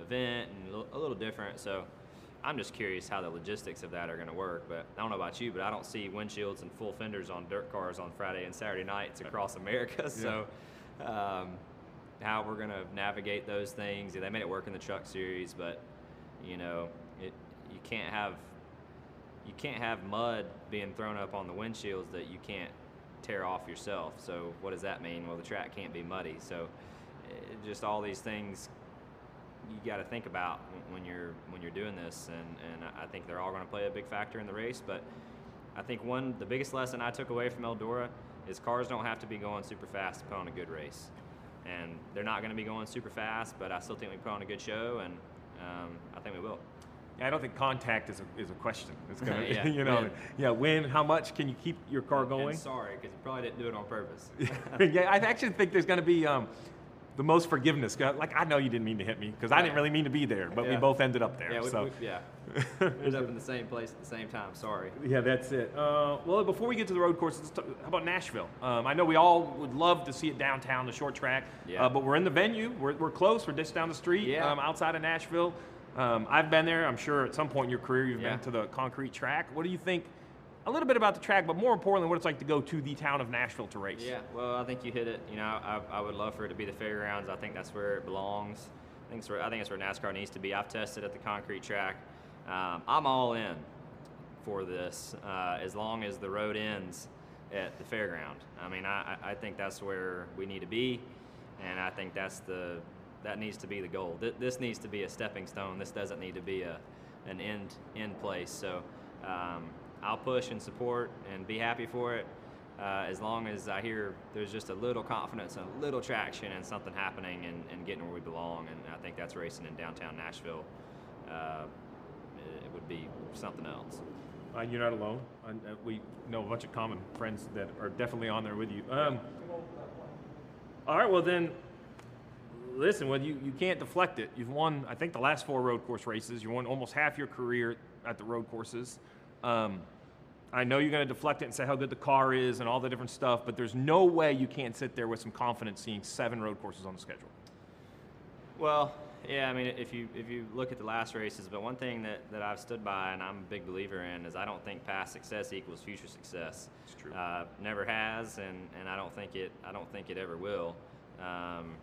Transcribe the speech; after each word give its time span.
event 0.00 0.50
and 0.50 0.74
a 0.92 0.98
little 0.98 1.16
different, 1.16 1.58
so. 1.58 1.84
I'm 2.44 2.58
just 2.58 2.74
curious 2.74 3.08
how 3.08 3.22
the 3.22 3.28
logistics 3.28 3.82
of 3.82 3.90
that 3.90 4.08
are 4.08 4.14
going 4.14 4.28
to 4.28 4.34
work. 4.34 4.68
But 4.68 4.84
I 4.96 5.00
don't 5.00 5.10
know 5.10 5.16
about 5.16 5.40
you, 5.40 5.50
but 5.50 5.62
I 5.62 5.70
don't 5.70 5.84
see 5.84 6.08
windshields 6.08 6.62
and 6.62 6.70
full 6.74 6.92
fenders 6.92 7.28
on 7.28 7.46
dirt 7.50 7.72
cars 7.72 7.98
on 7.98 8.12
Friday 8.16 8.44
and 8.44 8.54
Saturday 8.54 8.84
nights 8.84 9.20
across 9.20 9.56
America. 9.56 10.08
So, 10.10 10.46
um, 11.00 11.48
how 12.20 12.44
we're 12.46 12.54
going 12.54 12.68
to 12.68 12.84
navigate 12.94 13.46
those 13.46 13.72
things? 13.72 14.14
Yeah, 14.14 14.20
they 14.20 14.30
made 14.30 14.42
it 14.42 14.48
work 14.48 14.68
in 14.68 14.72
the 14.72 14.78
Truck 14.78 15.06
Series, 15.06 15.54
but 15.54 15.80
you 16.44 16.56
know, 16.56 16.88
it 17.20 17.32
you 17.72 17.78
can't 17.82 18.12
have 18.12 18.34
you 19.46 19.52
can't 19.56 19.82
have 19.82 20.02
mud 20.04 20.46
being 20.70 20.92
thrown 20.94 21.16
up 21.16 21.34
on 21.34 21.46
the 21.46 21.52
windshields 21.52 22.10
that 22.12 22.28
you 22.30 22.38
can't 22.46 22.70
tear 23.22 23.44
off 23.44 23.68
yourself. 23.68 24.14
So 24.18 24.52
what 24.60 24.70
does 24.70 24.82
that 24.82 25.02
mean? 25.02 25.26
Well, 25.26 25.36
the 25.36 25.42
track 25.42 25.74
can't 25.74 25.92
be 25.92 26.02
muddy. 26.02 26.36
So 26.38 26.68
it, 27.28 27.64
just 27.64 27.84
all 27.84 28.00
these 28.00 28.20
things 28.20 28.68
you 29.70 29.90
got 29.90 29.96
to 29.96 30.04
think 30.04 30.26
about 30.26 30.60
when 30.90 31.04
you're 31.04 31.32
when 31.50 31.60
you're 31.60 31.72
doing 31.72 31.96
this, 31.96 32.28
and 32.28 32.56
and 32.72 32.90
I 33.00 33.06
think 33.06 33.26
they're 33.26 33.40
all 33.40 33.50
going 33.50 33.62
to 33.62 33.68
play 33.68 33.86
a 33.86 33.90
big 33.90 34.06
factor 34.06 34.38
in 34.38 34.46
the 34.46 34.52
race. 34.52 34.82
But 34.84 35.02
I 35.76 35.82
think 35.82 36.04
one 36.04 36.34
the 36.38 36.46
biggest 36.46 36.72
lesson 36.72 37.00
I 37.00 37.10
took 37.10 37.30
away 37.30 37.48
from 37.48 37.64
Eldora 37.64 38.08
is 38.48 38.60
cars 38.60 38.88
don't 38.88 39.04
have 39.04 39.18
to 39.20 39.26
be 39.26 39.36
going 39.36 39.64
super 39.64 39.86
fast 39.86 40.20
to 40.20 40.26
put 40.26 40.36
on 40.36 40.48
a 40.48 40.52
good 40.52 40.70
race, 40.70 41.10
and 41.64 41.98
they're 42.14 42.22
not 42.22 42.40
going 42.40 42.50
to 42.50 42.56
be 42.56 42.64
going 42.64 42.86
super 42.86 43.10
fast. 43.10 43.56
But 43.58 43.72
I 43.72 43.80
still 43.80 43.96
think 43.96 44.12
we 44.12 44.18
put 44.18 44.32
on 44.32 44.42
a 44.42 44.46
good 44.46 44.60
show, 44.60 45.00
and 45.04 45.14
um, 45.60 45.90
I 46.16 46.20
think 46.20 46.34
we 46.36 46.40
will. 46.40 46.58
Yeah, 47.18 47.26
I 47.26 47.30
don't 47.30 47.40
think 47.40 47.56
contact 47.56 48.10
is 48.10 48.20
a, 48.20 48.40
is 48.40 48.50
a 48.50 48.54
question. 48.54 48.90
It's 49.10 49.20
gonna, 49.20 49.44
Yeah, 49.50 49.66
you 49.68 49.84
know, 49.84 50.02
when. 50.02 50.10
yeah, 50.38 50.50
when, 50.50 50.84
how 50.84 51.02
much 51.02 51.34
can 51.34 51.48
you 51.48 51.54
keep 51.64 51.76
your 51.90 52.02
car 52.02 52.24
going? 52.24 52.50
And 52.50 52.58
sorry, 52.58 52.96
because 52.96 53.12
you 53.12 53.18
probably 53.22 53.42
didn't 53.42 53.58
do 53.58 53.68
it 53.68 53.74
on 53.74 53.84
purpose. 53.86 54.30
yeah, 54.80 55.10
I 55.10 55.16
actually 55.18 55.50
think 55.50 55.72
there's 55.72 55.86
going 55.86 55.98
to 56.00 56.04
be 56.04 56.26
um, 56.26 56.46
the 57.16 57.22
most 57.22 57.48
forgiveness. 57.48 57.98
Like, 57.98 58.36
I 58.36 58.44
know 58.44 58.58
you 58.58 58.68
didn't 58.68 58.84
mean 58.84 58.98
to 58.98 59.04
hit 59.04 59.18
me 59.18 59.30
because 59.30 59.50
I 59.50 59.62
didn't 59.62 59.74
really 59.74 59.88
mean 59.90 60.04
to 60.04 60.10
be 60.10 60.26
there, 60.26 60.50
but 60.54 60.68
we 60.68 60.76
both 60.76 61.00
ended 61.00 61.22
up 61.22 61.38
there. 61.38 61.52
yeah, 61.52 61.60
we, 61.62 61.70
so. 61.70 61.84
we, 61.84 62.06
yeah. 62.06 62.18
Ended 62.80 63.14
up 63.16 63.28
in 63.28 63.34
the 63.34 63.40
same 63.40 63.66
place 63.66 63.90
at 63.90 63.98
the 63.98 64.06
same 64.06 64.28
time. 64.28 64.50
Sorry. 64.52 64.90
Yeah, 65.04 65.20
that's 65.20 65.50
it. 65.50 65.72
Uh, 65.76 66.18
well, 66.26 66.44
before 66.44 66.68
we 66.68 66.76
get 66.76 66.86
to 66.88 66.94
the 66.94 67.00
road 67.00 67.18
courses, 67.18 67.50
talk, 67.50 67.64
how 67.82 67.88
about 67.88 68.04
Nashville? 68.04 68.48
Um, 68.62 68.86
I 68.86 68.92
know 68.94 69.04
we 69.04 69.16
all 69.16 69.54
would 69.58 69.74
love 69.74 70.04
to 70.04 70.12
see 70.12 70.28
it 70.28 70.38
downtown, 70.38 70.86
the 70.86 70.92
short 70.92 71.14
track, 71.14 71.44
Yeah. 71.66 71.86
uh, 71.86 71.88
but 71.88 72.04
we're 72.04 72.16
in 72.16 72.24
the 72.24 72.30
venue. 72.30 72.70
We're, 72.78 72.94
we're 72.94 73.10
close. 73.10 73.46
We're 73.46 73.54
just 73.54 73.74
down 73.74 73.88
the 73.88 73.94
street 73.94 74.28
Yeah. 74.28 74.48
um, 74.48 74.60
outside 74.60 74.94
of 74.94 75.02
Nashville. 75.02 75.52
Um, 75.96 76.26
I've 76.28 76.50
been 76.50 76.66
there. 76.66 76.86
I'm 76.86 76.96
sure 76.96 77.24
at 77.24 77.34
some 77.34 77.48
point 77.48 77.66
in 77.66 77.70
your 77.70 77.78
career 77.78 78.04
you've 78.04 78.20
Yeah. 78.20 78.30
been 78.36 78.40
to 78.40 78.50
the 78.50 78.66
concrete 78.66 79.12
track. 79.12 79.46
What 79.54 79.62
do 79.62 79.70
you 79.70 79.78
think? 79.78 80.04
A 80.66 80.70
little 80.70 80.86
bit 80.88 80.96
about 80.96 81.14
the 81.14 81.20
track, 81.20 81.46
but 81.46 81.56
more 81.56 81.72
importantly, 81.72 82.08
what 82.08 82.16
it's 82.16 82.24
like 82.24 82.38
to 82.40 82.44
go 82.44 82.60
to 82.60 82.82
the 82.82 82.94
town 82.96 83.20
of 83.20 83.30
Nashville 83.30 83.68
to 83.68 83.78
race. 83.78 84.02
Yeah, 84.02 84.18
well, 84.34 84.56
I 84.56 84.64
think 84.64 84.84
you 84.84 84.90
hit 84.90 85.06
it. 85.06 85.20
You 85.30 85.36
know, 85.36 85.44
I, 85.44 85.80
I 85.90 86.00
would 86.00 86.16
love 86.16 86.34
for 86.34 86.44
it 86.44 86.48
to 86.48 86.56
be 86.56 86.64
the 86.64 86.72
fairgrounds. 86.72 87.28
I 87.30 87.36
think 87.36 87.54
that's 87.54 87.72
where 87.72 87.96
it 87.98 88.04
belongs. 88.04 88.68
I 89.06 89.10
think 89.10 89.20
it's 89.20 89.28
where 89.30 89.40
I 89.42 89.48
think 89.48 89.60
it's 89.60 89.70
where 89.70 89.78
NASCAR 89.78 90.12
needs 90.12 90.30
to 90.30 90.40
be. 90.40 90.52
I've 90.54 90.68
tested 90.68 91.04
at 91.04 91.12
the 91.12 91.20
concrete 91.20 91.62
track. 91.62 91.96
Um, 92.48 92.82
I'm 92.88 93.06
all 93.06 93.34
in 93.34 93.54
for 94.44 94.64
this 94.64 95.14
uh, 95.24 95.58
as 95.62 95.76
long 95.76 96.02
as 96.02 96.18
the 96.18 96.28
road 96.28 96.56
ends 96.56 97.06
at 97.54 97.78
the 97.78 97.84
fairground. 97.84 98.34
I 98.60 98.68
mean, 98.68 98.84
I, 98.84 99.16
I 99.22 99.30
I 99.30 99.34
think 99.36 99.56
that's 99.56 99.80
where 99.80 100.26
we 100.36 100.46
need 100.46 100.60
to 100.62 100.66
be, 100.66 100.98
and 101.64 101.78
I 101.78 101.90
think 101.90 102.12
that's 102.12 102.40
the 102.40 102.78
that 103.26 103.40
needs 103.40 103.56
to 103.56 103.66
be 103.66 103.80
the 103.80 103.88
goal. 103.88 104.16
Th- 104.20 104.34
this 104.38 104.60
needs 104.60 104.78
to 104.78 104.88
be 104.88 105.02
a 105.02 105.08
stepping 105.08 105.48
stone. 105.48 105.80
This 105.80 105.90
doesn't 105.90 106.20
need 106.20 106.36
to 106.36 106.40
be 106.40 106.62
a 106.62 106.78
an 107.26 107.40
end 107.40 107.74
end 107.96 108.18
place. 108.20 108.50
So 108.50 108.82
um, 109.24 109.64
I'll 110.00 110.16
push 110.16 110.52
and 110.52 110.62
support 110.62 111.10
and 111.32 111.44
be 111.44 111.58
happy 111.58 111.86
for 111.86 112.14
it 112.14 112.26
uh, 112.78 113.04
as 113.08 113.20
long 113.20 113.48
as 113.48 113.68
I 113.68 113.80
hear 113.82 114.14
there's 114.32 114.52
just 114.52 114.70
a 114.70 114.74
little 114.74 115.02
confidence 115.02 115.56
and 115.56 115.66
a 115.76 115.84
little 115.84 116.00
traction 116.00 116.52
and 116.52 116.64
something 116.64 116.92
happening 116.94 117.44
and, 117.46 117.64
and 117.72 117.84
getting 117.84 118.04
where 118.04 118.14
we 118.14 118.20
belong. 118.20 118.68
And 118.68 118.78
I 118.94 118.98
think 119.02 119.16
that's 119.16 119.34
racing 119.34 119.66
in 119.66 119.74
downtown 119.74 120.16
Nashville. 120.16 120.64
Uh, 121.28 121.64
it 122.38 122.72
would 122.72 122.88
be 122.88 123.08
something 123.32 123.66
else. 123.66 124.00
Uh, 124.56 124.60
you're 124.60 124.80
not 124.80 124.92
alone. 124.92 125.20
Uh, 125.44 125.50
uh, 125.50 125.74
we 125.84 126.00
know 126.30 126.42
a 126.42 126.46
bunch 126.46 126.62
of 126.62 126.72
common 126.72 126.98
friends 127.14 127.48
that 127.54 127.68
are 127.80 127.88
definitely 127.88 128.28
on 128.28 128.44
there 128.44 128.54
with 128.54 128.70
you. 128.70 128.82
Um, 128.90 129.18
all 130.86 130.98
right, 130.98 131.10
well 131.10 131.22
then, 131.22 131.50
listen. 132.76 133.08
Well, 133.08 133.20
you, 133.20 133.38
you 133.44 133.52
can't 133.58 133.78
deflect 133.78 134.18
it. 134.18 134.30
You've 134.36 134.50
won, 134.50 134.84
I 134.88 134.94
think, 134.94 135.12
the 135.12 135.18
last 135.18 135.46
four 135.46 135.62
road 135.62 135.86
course 135.86 136.06
races. 136.06 136.42
You 136.42 136.50
won 136.50 136.66
almost 136.66 136.92
half 136.92 137.18
your 137.18 137.26
career 137.26 137.76
at 138.06 138.18
the 138.18 138.24
road 138.24 138.48
courses. 138.50 138.98
Um, 139.42 139.80
I 140.52 140.64
know 140.64 140.78
you're 140.78 140.90
going 140.90 141.06
to 141.06 141.12
deflect 141.12 141.42
it 141.42 141.46
and 141.46 141.54
say 141.54 141.66
how 141.66 141.76
good 141.76 141.90
the 141.90 141.96
car 141.96 142.32
is 142.32 142.60
and 142.60 142.68
all 142.68 142.80
the 142.80 142.88
different 142.88 143.10
stuff, 143.10 143.42
but 143.44 143.56
there's 143.56 143.74
no 143.74 144.04
way 144.04 144.32
you 144.32 144.46
can't 144.46 144.76
sit 144.76 144.94
there 144.94 145.08
with 145.08 145.20
some 145.20 145.32
confidence 145.32 145.80
seeing 145.80 146.02
seven 146.02 146.40
road 146.40 146.60
courses 146.62 146.86
on 146.86 146.94
the 146.94 147.00
schedule. 147.00 147.28
Well, 148.58 148.94
yeah, 149.28 149.50
I 149.50 149.52
mean, 149.52 149.66
if 149.76 149.92
you 149.92 150.08
if 150.14 150.30
you 150.30 150.46
look 150.54 150.70
at 150.70 150.78
the 150.78 150.84
last 150.84 151.14
races, 151.14 151.48
but 151.50 151.60
one 151.60 151.74
thing 151.74 152.02
that, 152.02 152.20
that 152.30 152.42
I've 152.42 152.60
stood 152.60 152.84
by 152.84 153.12
and 153.12 153.22
I'm 153.22 153.38
a 153.38 153.50
big 153.50 153.66
believer 153.66 154.04
in 154.04 154.24
is 154.24 154.36
I 154.36 154.44
don't 154.44 154.64
think 154.64 154.86
past 154.86 155.12
success 155.12 155.52
equals 155.52 155.80
future 155.80 156.06
success. 156.06 156.68
It's 156.86 156.94
true. 156.94 157.12
Uh, 157.12 157.44
never 157.60 157.84
has, 157.84 158.38
and, 158.38 158.68
and 158.78 158.88
I 158.88 158.96
don't 158.96 159.14
think 159.14 159.34
it 159.34 159.50
I 159.64 159.72
don't 159.72 159.90
think 159.90 160.10
it 160.10 160.16
ever 160.16 160.36
will. 160.36 160.76
Um, 161.20 161.74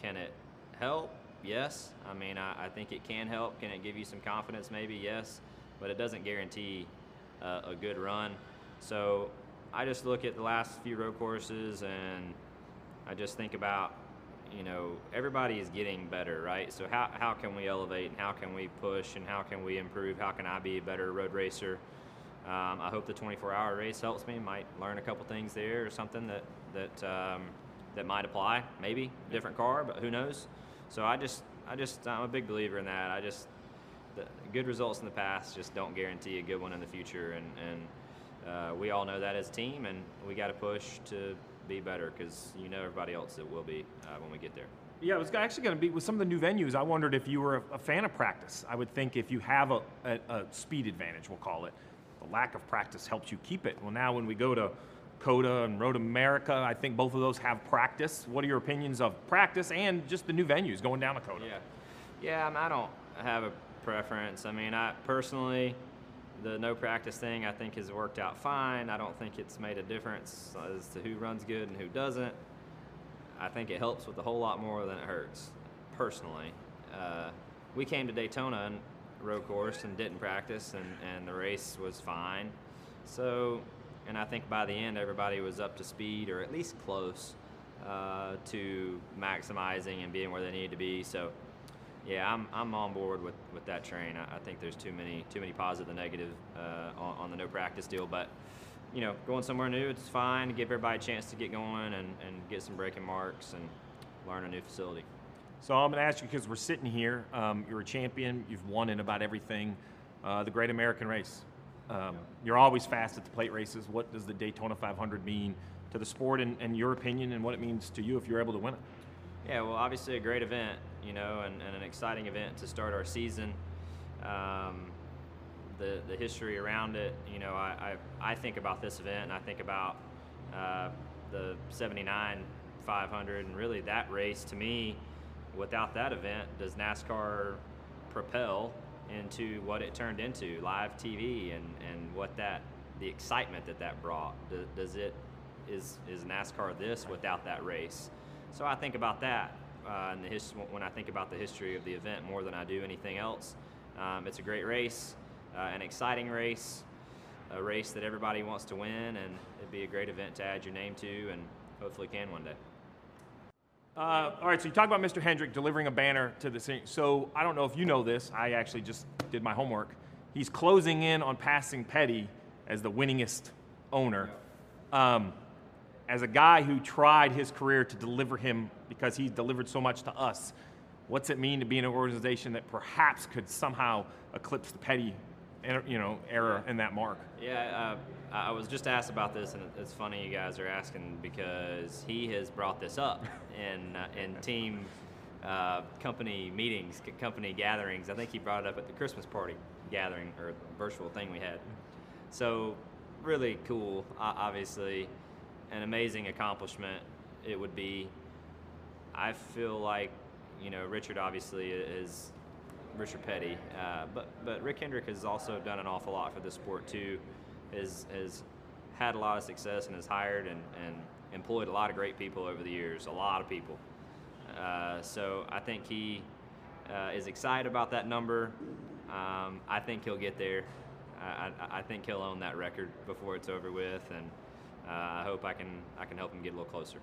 can 0.00 0.16
it 0.16 0.32
help? 0.78 1.12
Yes. 1.44 1.90
I 2.08 2.14
mean, 2.14 2.38
I, 2.38 2.66
I 2.66 2.68
think 2.68 2.92
it 2.92 3.04
can 3.04 3.26
help. 3.26 3.60
Can 3.60 3.70
it 3.70 3.82
give 3.82 3.96
you 3.96 4.04
some 4.04 4.20
confidence? 4.20 4.70
Maybe 4.70 4.94
yes, 4.94 5.40
but 5.80 5.90
it 5.90 5.98
doesn't 5.98 6.24
guarantee 6.24 6.86
uh, 7.42 7.62
a 7.64 7.74
good 7.74 7.98
run. 7.98 8.32
So 8.80 9.30
I 9.72 9.84
just 9.84 10.04
look 10.04 10.24
at 10.24 10.36
the 10.36 10.42
last 10.42 10.80
few 10.82 10.96
road 10.96 11.18
courses 11.18 11.82
and 11.82 12.34
I 13.06 13.14
just 13.14 13.36
think 13.36 13.54
about, 13.54 13.94
you 14.52 14.62
know, 14.62 14.92
everybody 15.14 15.60
is 15.60 15.68
getting 15.70 16.06
better, 16.06 16.42
right? 16.42 16.72
So 16.72 16.86
how, 16.90 17.10
how 17.12 17.34
can 17.34 17.54
we 17.54 17.68
elevate 17.68 18.10
and 18.10 18.18
how 18.18 18.32
can 18.32 18.54
we 18.54 18.68
push 18.80 19.16
and 19.16 19.26
how 19.26 19.42
can 19.42 19.64
we 19.64 19.78
improve? 19.78 20.18
How 20.18 20.32
can 20.32 20.46
I 20.46 20.58
be 20.58 20.78
a 20.78 20.82
better 20.82 21.12
road 21.12 21.32
racer? 21.32 21.78
Um, 22.46 22.80
I 22.80 22.90
hope 22.90 23.06
the 23.06 23.14
24-hour 23.14 23.76
race 23.76 24.00
helps 24.00 24.26
me. 24.26 24.38
Might 24.38 24.66
learn 24.80 24.98
a 24.98 25.02
couple 25.02 25.24
things 25.24 25.52
there 25.52 25.84
or 25.84 25.90
something 25.90 26.28
that 26.28 26.44
that 26.74 27.04
um, 27.04 27.42
that 27.96 28.06
might 28.06 28.24
apply. 28.24 28.62
Maybe 28.80 29.10
different 29.30 29.56
car, 29.56 29.82
but 29.84 29.96
who 29.96 30.10
knows? 30.10 30.46
So 30.90 31.04
I 31.04 31.16
just 31.16 31.42
I 31.68 31.74
just 31.74 32.06
I'm 32.06 32.22
a 32.22 32.28
big 32.28 32.46
believer 32.46 32.78
in 32.78 32.84
that. 32.84 33.10
I 33.10 33.20
just 33.20 33.48
good 34.52 34.66
results 34.66 35.00
in 35.00 35.04
the 35.04 35.10
past 35.10 35.54
just 35.54 35.74
don't 35.74 35.94
guarantee 35.94 36.38
a 36.38 36.42
good 36.42 36.60
one 36.60 36.72
in 36.72 36.80
the 36.80 36.86
future, 36.86 37.32
and 37.32 37.46
and 37.68 37.82
uh, 38.48 38.74
we 38.74 38.90
all 38.90 39.04
know 39.04 39.18
that 39.18 39.34
as 39.34 39.48
a 39.48 39.52
team, 39.52 39.86
and 39.86 39.98
we 40.26 40.34
got 40.34 40.46
to 40.46 40.52
push 40.52 41.00
to 41.06 41.34
be 41.68 41.80
better 41.80 42.12
because 42.16 42.52
you 42.56 42.68
know 42.68 42.78
everybody 42.78 43.12
else 43.12 43.34
that 43.34 43.50
will 43.50 43.64
be 43.64 43.84
uh, 44.04 44.20
when 44.20 44.30
we 44.30 44.38
get 44.38 44.54
there. 44.54 44.66
Yeah, 45.02 45.16
it 45.16 45.18
was 45.18 45.34
actually 45.34 45.64
going 45.64 45.76
to 45.76 45.80
be 45.80 45.90
with 45.90 46.04
some 46.04 46.14
of 46.14 46.20
the 46.20 46.24
new 46.24 46.38
venues. 46.38 46.74
I 46.74 46.82
wondered 46.82 47.14
if 47.14 47.28
you 47.28 47.40
were 47.40 47.56
a, 47.56 47.62
a 47.74 47.78
fan 47.78 48.06
of 48.06 48.14
practice. 48.14 48.64
I 48.68 48.76
would 48.76 48.94
think 48.94 49.16
if 49.16 49.30
you 49.30 49.40
have 49.40 49.70
a, 49.70 49.80
a, 50.04 50.18
a 50.30 50.44
speed 50.50 50.86
advantage, 50.86 51.28
we'll 51.28 51.38
call 51.38 51.66
it, 51.66 51.74
the 52.22 52.32
lack 52.32 52.54
of 52.54 52.66
practice 52.66 53.06
helps 53.06 53.30
you 53.30 53.36
keep 53.42 53.66
it. 53.66 53.76
Well, 53.82 53.90
now 53.90 54.14
when 54.14 54.26
we 54.26 54.34
go 54.34 54.54
to 54.54 54.70
COTA 55.20 55.64
and 55.64 55.80
Road 55.80 55.96
America, 55.96 56.52
I 56.54 56.74
think 56.74 56.96
both 56.96 57.14
of 57.14 57.20
those 57.20 57.38
have 57.38 57.64
practice. 57.68 58.26
What 58.30 58.44
are 58.44 58.46
your 58.46 58.58
opinions 58.58 59.00
of 59.00 59.14
practice 59.28 59.70
and 59.70 60.06
just 60.08 60.26
the 60.26 60.32
new 60.32 60.44
venues 60.44 60.82
going 60.82 61.00
down 61.00 61.14
to 61.14 61.20
COTA? 61.20 61.44
Yeah, 61.44 61.58
yeah. 62.22 62.52
I, 62.58 62.68
don't 62.68 62.90
have 63.16 63.42
a 63.42 63.52
preference. 63.82 64.46
I 64.46 64.52
mean, 64.52 64.74
I 64.74 64.92
personally, 65.04 65.74
the 66.42 66.58
no 66.58 66.74
practice 66.74 67.16
thing 67.16 67.44
I 67.44 67.52
think 67.52 67.76
has 67.76 67.90
worked 67.90 68.18
out 68.18 68.38
fine. 68.38 68.90
I 68.90 68.96
don't 68.96 69.18
think 69.18 69.38
it's 69.38 69.58
made 69.58 69.78
a 69.78 69.82
difference 69.82 70.54
as 70.76 70.88
to 70.88 71.00
who 71.00 71.16
runs 71.16 71.44
good 71.44 71.68
and 71.68 71.76
who 71.76 71.88
doesn't. 71.88 72.34
I 73.38 73.48
think 73.48 73.70
it 73.70 73.78
helps 73.78 74.06
with 74.06 74.18
a 74.18 74.22
whole 74.22 74.38
lot 74.38 74.60
more 74.60 74.86
than 74.86 74.98
it 74.98 75.04
hurts, 75.04 75.50
personally. 75.96 76.52
Uh, 76.94 77.30
we 77.74 77.84
came 77.84 78.06
to 78.06 78.12
Daytona 78.12 78.64
and 78.66 78.78
road 79.20 79.46
course 79.46 79.84
and 79.84 79.96
didn't 79.96 80.18
practice, 80.18 80.74
and, 80.74 80.84
and 81.14 81.28
the 81.28 81.34
race 81.34 81.76
was 81.80 82.00
fine. 82.00 82.50
So, 83.04 83.60
and 84.08 84.16
I 84.16 84.24
think 84.24 84.48
by 84.48 84.66
the 84.66 84.72
end, 84.72 84.98
everybody 84.98 85.40
was 85.40 85.60
up 85.60 85.76
to 85.78 85.84
speed 85.84 86.30
or 86.30 86.42
at 86.42 86.52
least 86.52 86.76
close 86.84 87.34
uh, 87.86 88.36
to 88.46 89.00
maximizing 89.18 90.02
and 90.02 90.12
being 90.12 90.30
where 90.30 90.42
they 90.42 90.50
needed 90.50 90.70
to 90.72 90.76
be. 90.76 91.02
So, 91.02 91.30
yeah, 92.06 92.32
I'm, 92.32 92.46
I'm 92.52 92.74
on 92.74 92.92
board 92.92 93.22
with, 93.22 93.34
with 93.52 93.64
that 93.66 93.84
train. 93.84 94.16
I, 94.16 94.36
I 94.36 94.38
think 94.38 94.60
there's 94.60 94.76
too 94.76 94.92
many 94.92 95.24
too 95.30 95.40
many 95.40 95.52
positive 95.52 95.88
and 95.88 95.96
negative 95.96 96.30
uh, 96.56 97.00
on, 97.00 97.16
on 97.18 97.30
the 97.30 97.36
no 97.36 97.48
practice 97.48 97.86
deal, 97.86 98.06
but 98.06 98.28
you 98.94 99.00
know, 99.00 99.14
going 99.26 99.42
somewhere 99.42 99.68
new, 99.68 99.88
it's 99.88 100.08
fine 100.08 100.48
give 100.50 100.66
everybody 100.66 100.96
a 100.96 101.00
chance 101.00 101.28
to 101.30 101.36
get 101.36 101.52
going 101.52 101.92
and, 101.92 102.14
and 102.26 102.48
get 102.48 102.62
some 102.62 102.76
braking 102.76 103.02
marks 103.02 103.52
and 103.52 103.68
learn 104.26 104.44
a 104.44 104.48
new 104.48 104.60
facility. 104.62 105.04
So 105.60 105.74
I'm 105.74 105.90
going 105.90 106.00
to 106.00 106.06
ask 106.06 106.22
you 106.22 106.28
because 106.28 106.48
we're 106.48 106.56
sitting 106.56 106.86
here. 106.86 107.24
Um, 107.32 107.64
you're 107.68 107.80
a 107.80 107.84
champion. 107.84 108.44
You've 108.48 108.66
won 108.68 108.88
in 108.88 109.00
about 109.00 109.22
everything. 109.22 109.76
Uh, 110.24 110.44
the 110.44 110.50
Great 110.50 110.70
American 110.70 111.08
Race. 111.08 111.44
Um, 111.88 112.16
You're 112.44 112.58
always 112.58 112.84
fast 112.86 113.16
at 113.16 113.24
the 113.24 113.30
plate 113.30 113.52
races. 113.52 113.86
What 113.88 114.12
does 114.12 114.24
the 114.24 114.34
Daytona 114.34 114.74
500 114.74 115.24
mean 115.24 115.54
to 115.92 115.98
the 115.98 116.04
sport, 116.04 116.40
and, 116.40 116.56
and 116.60 116.76
your 116.76 116.92
opinion, 116.92 117.32
and 117.32 117.44
what 117.44 117.54
it 117.54 117.60
means 117.60 117.90
to 117.90 118.02
you 118.02 118.16
if 118.16 118.26
you're 118.26 118.40
able 118.40 118.52
to 118.52 118.58
win 118.58 118.74
it? 118.74 118.80
Yeah, 119.48 119.60
well, 119.60 119.74
obviously 119.74 120.16
a 120.16 120.20
great 120.20 120.42
event, 120.42 120.78
you 121.04 121.12
know, 121.12 121.42
and, 121.44 121.62
and 121.62 121.76
an 121.76 121.82
exciting 121.82 122.26
event 122.26 122.56
to 122.58 122.66
start 122.66 122.92
our 122.92 123.04
season. 123.04 123.54
Um, 124.22 124.90
the 125.78 126.00
the 126.08 126.16
history 126.16 126.58
around 126.58 126.96
it, 126.96 127.14
you 127.32 127.38
know, 127.38 127.52
I, 127.52 127.96
I, 128.20 128.32
I 128.32 128.34
think 128.34 128.56
about 128.56 128.80
this 128.80 128.98
event 128.98 129.24
and 129.24 129.32
I 129.32 129.38
think 129.38 129.60
about 129.60 129.96
uh, 130.54 130.88
the 131.30 131.54
79 131.70 132.42
500 132.86 133.46
and 133.46 133.56
really 133.56 133.80
that 133.82 134.10
race 134.10 134.44
to 134.44 134.56
me. 134.56 134.96
Without 135.56 135.94
that 135.94 136.12
event, 136.12 136.48
does 136.58 136.74
NASCAR 136.74 137.54
propel 138.10 138.72
into 139.10 139.60
what 139.62 139.82
it 139.82 139.94
turned 139.94 140.20
into 140.20 140.60
live 140.62 140.96
TV 140.96 141.54
and, 141.54 141.64
and 141.90 142.14
what 142.14 142.36
that 142.36 142.62
the 143.00 143.06
excitement 143.06 143.66
that 143.66 143.78
that 143.78 144.00
brought. 144.02 144.34
Does 144.74 144.96
it 144.96 145.14
is 145.68 145.98
is 146.08 146.22
NASCAR 146.22 146.78
this 146.78 147.06
without 147.08 147.44
that 147.44 147.64
race? 147.64 148.10
So 148.52 148.64
I 148.64 148.74
think 148.74 148.94
about 148.94 149.20
that 149.20 149.54
uh, 149.86 150.12
in 150.14 150.22
the 150.22 150.28
his, 150.28 150.52
when 150.70 150.82
I 150.82 150.88
think 150.88 151.08
about 151.08 151.30
the 151.30 151.36
history 151.36 151.76
of 151.76 151.84
the 151.84 151.92
event 151.92 152.24
more 152.24 152.42
than 152.42 152.54
I 152.54 152.64
do 152.64 152.82
anything 152.82 153.18
else. 153.18 153.54
Um, 153.98 154.26
it's 154.26 154.38
a 154.38 154.42
great 154.42 154.66
race, 154.66 155.14
uh, 155.56 155.60
an 155.60 155.82
exciting 155.82 156.28
race, 156.28 156.84
a 157.50 157.62
race 157.62 157.92
that 157.92 158.02
everybody 158.02 158.42
wants 158.42 158.64
to 158.66 158.76
win, 158.76 159.16
and 159.16 159.34
it'd 159.58 159.72
be 159.72 159.84
a 159.84 159.86
great 159.86 160.08
event 160.08 160.34
to 160.36 160.44
add 160.44 160.64
your 160.64 160.74
name 160.74 160.94
to, 160.96 161.30
and 161.30 161.42
hopefully 161.80 162.08
can 162.08 162.30
one 162.30 162.44
day. 162.44 162.52
Uh, 163.96 164.32
all 164.42 164.48
right, 164.48 164.60
so 164.60 164.68
you 164.68 164.74
talk 164.74 164.86
about 164.86 165.00
Mr. 165.00 165.22
Hendrick 165.22 165.54
delivering 165.54 165.86
a 165.86 165.90
banner 165.90 166.34
to 166.40 166.50
the 166.50 166.60
scene. 166.60 166.82
So 166.84 167.30
I 167.34 167.42
don't 167.42 167.56
know 167.56 167.64
if 167.64 167.78
you 167.78 167.86
know 167.86 168.02
this. 168.02 168.30
I 168.36 168.50
actually 168.50 168.82
just 168.82 169.06
did 169.30 169.42
my 169.42 169.54
homework. 169.54 169.96
He's 170.34 170.50
closing 170.50 171.02
in 171.02 171.22
on 171.22 171.34
passing 171.34 171.82
Petty 171.82 172.28
as 172.68 172.82
the 172.82 172.90
winningest 172.90 173.52
owner. 173.94 174.28
Um, 174.92 175.32
as 176.10 176.20
a 176.20 176.26
guy 176.26 176.60
who 176.60 176.78
tried 176.78 177.32
his 177.32 177.50
career 177.50 177.84
to 177.84 177.96
deliver 177.96 178.36
him 178.36 178.70
because 178.90 179.16
he 179.16 179.30
delivered 179.30 179.66
so 179.66 179.80
much 179.80 180.02
to 180.02 180.12
us, 180.12 180.52
what's 181.08 181.30
it 181.30 181.38
mean 181.38 181.60
to 181.60 181.66
be 181.66 181.78
in 181.78 181.86
an 181.86 181.90
organization 181.90 182.52
that 182.52 182.70
perhaps 182.70 183.24
could 183.24 183.48
somehow 183.48 184.04
eclipse 184.34 184.72
the 184.72 184.78
Petty, 184.78 185.14
you 185.86 185.98
know, 185.98 186.18
era 186.30 186.62
in 186.66 186.76
that 186.78 186.94
mark? 186.94 187.18
Yeah, 187.40 187.96
uh, 188.32 188.34
I 188.34 188.50
was 188.50 188.68
just 188.68 188.86
asked 188.86 189.10
about 189.10 189.34
this, 189.34 189.54
and 189.54 189.62
it's 189.78 189.92
funny 189.92 190.24
you 190.24 190.30
guys 190.30 190.58
are 190.58 190.66
asking 190.66 191.18
because 191.22 192.04
he 192.06 192.28
has 192.32 192.50
brought 192.50 192.80
this 192.80 192.98
up 192.98 193.24
in 193.56 193.96
uh, 193.96 194.08
in 194.16 194.34
team 194.36 194.84
uh, 195.44 195.82
company 196.00 196.50
meetings, 196.54 197.02
company 197.20 197.52
gatherings. 197.52 198.10
I 198.10 198.14
think 198.14 198.32
he 198.32 198.38
brought 198.38 198.64
it 198.64 198.68
up 198.68 198.78
at 198.78 198.86
the 198.86 198.92
Christmas 198.94 199.26
party 199.26 199.54
gathering 199.90 200.32
or 200.38 200.52
virtual 200.78 201.08
thing 201.08 201.30
we 201.30 201.38
had. 201.38 201.60
So, 202.30 202.74
really 203.22 203.58
cool, 203.66 204.04
obviously 204.18 205.08
an 205.70 205.82
amazing 205.82 206.28
accomplishment 206.28 207.02
it 207.46 207.58
would 207.58 207.74
be. 207.74 208.08
I 209.14 209.32
feel 209.32 209.78
like, 209.78 210.10
you 210.62 210.70
know, 210.70 210.84
Richard 210.84 211.18
obviously 211.18 211.70
is 211.70 212.32
Richard 212.98 213.22
Petty, 213.22 213.56
uh, 213.78 214.06
but 214.14 214.28
but 214.44 214.62
Rick 214.62 214.80
Hendrick 214.80 215.06
has 215.08 215.24
also 215.24 215.60
done 215.60 215.78
an 215.78 215.86
awful 215.86 216.12
lot 216.12 216.34
for 216.34 216.40
the 216.40 216.50
sport 216.50 216.86
too. 216.86 217.18
Has 217.72 218.06
has 218.12 218.42
had 218.98 219.14
a 219.14 219.18
lot 219.18 219.36
of 219.36 219.44
success 219.44 219.86
and 219.86 219.96
has 219.96 220.06
hired 220.06 220.46
and, 220.46 220.60
and 220.84 220.94
employed 221.34 221.68
a 221.68 221.72
lot 221.72 221.90
of 221.90 221.96
great 221.96 222.18
people 222.18 222.44
over 222.44 222.62
the 222.62 222.70
years, 222.70 223.06
a 223.06 223.10
lot 223.10 223.42
of 223.42 223.48
people. 223.48 223.76
Uh, 224.58 225.02
so 225.02 225.44
I 225.50 225.60
think 225.60 225.86
he 225.86 226.22
uh, 226.90 227.10
is 227.14 227.26
excited 227.26 227.68
about 227.70 227.90
that 227.90 228.08
number. 228.08 228.52
Um, 229.10 229.60
I 229.68 229.80
think 229.84 230.04
he'll 230.04 230.16
get 230.16 230.38
there. 230.38 230.64
I, 231.20 231.50
I, 231.60 231.78
I 231.78 231.82
think 231.82 232.06
he'll 232.06 232.22
own 232.22 232.40
that 232.40 232.56
record 232.56 232.88
before 233.06 233.36
it's 233.36 233.48
over 233.48 233.70
with, 233.70 234.02
and 234.10 234.30
uh, 234.88 234.92
I 234.92 235.22
hope 235.24 235.44
I 235.44 235.52
can 235.52 235.82
I 235.98 236.04
can 236.06 236.16
help 236.16 236.32
him 236.32 236.42
get 236.42 236.54
a 236.54 236.56
little 236.56 236.70
closer. 236.70 236.98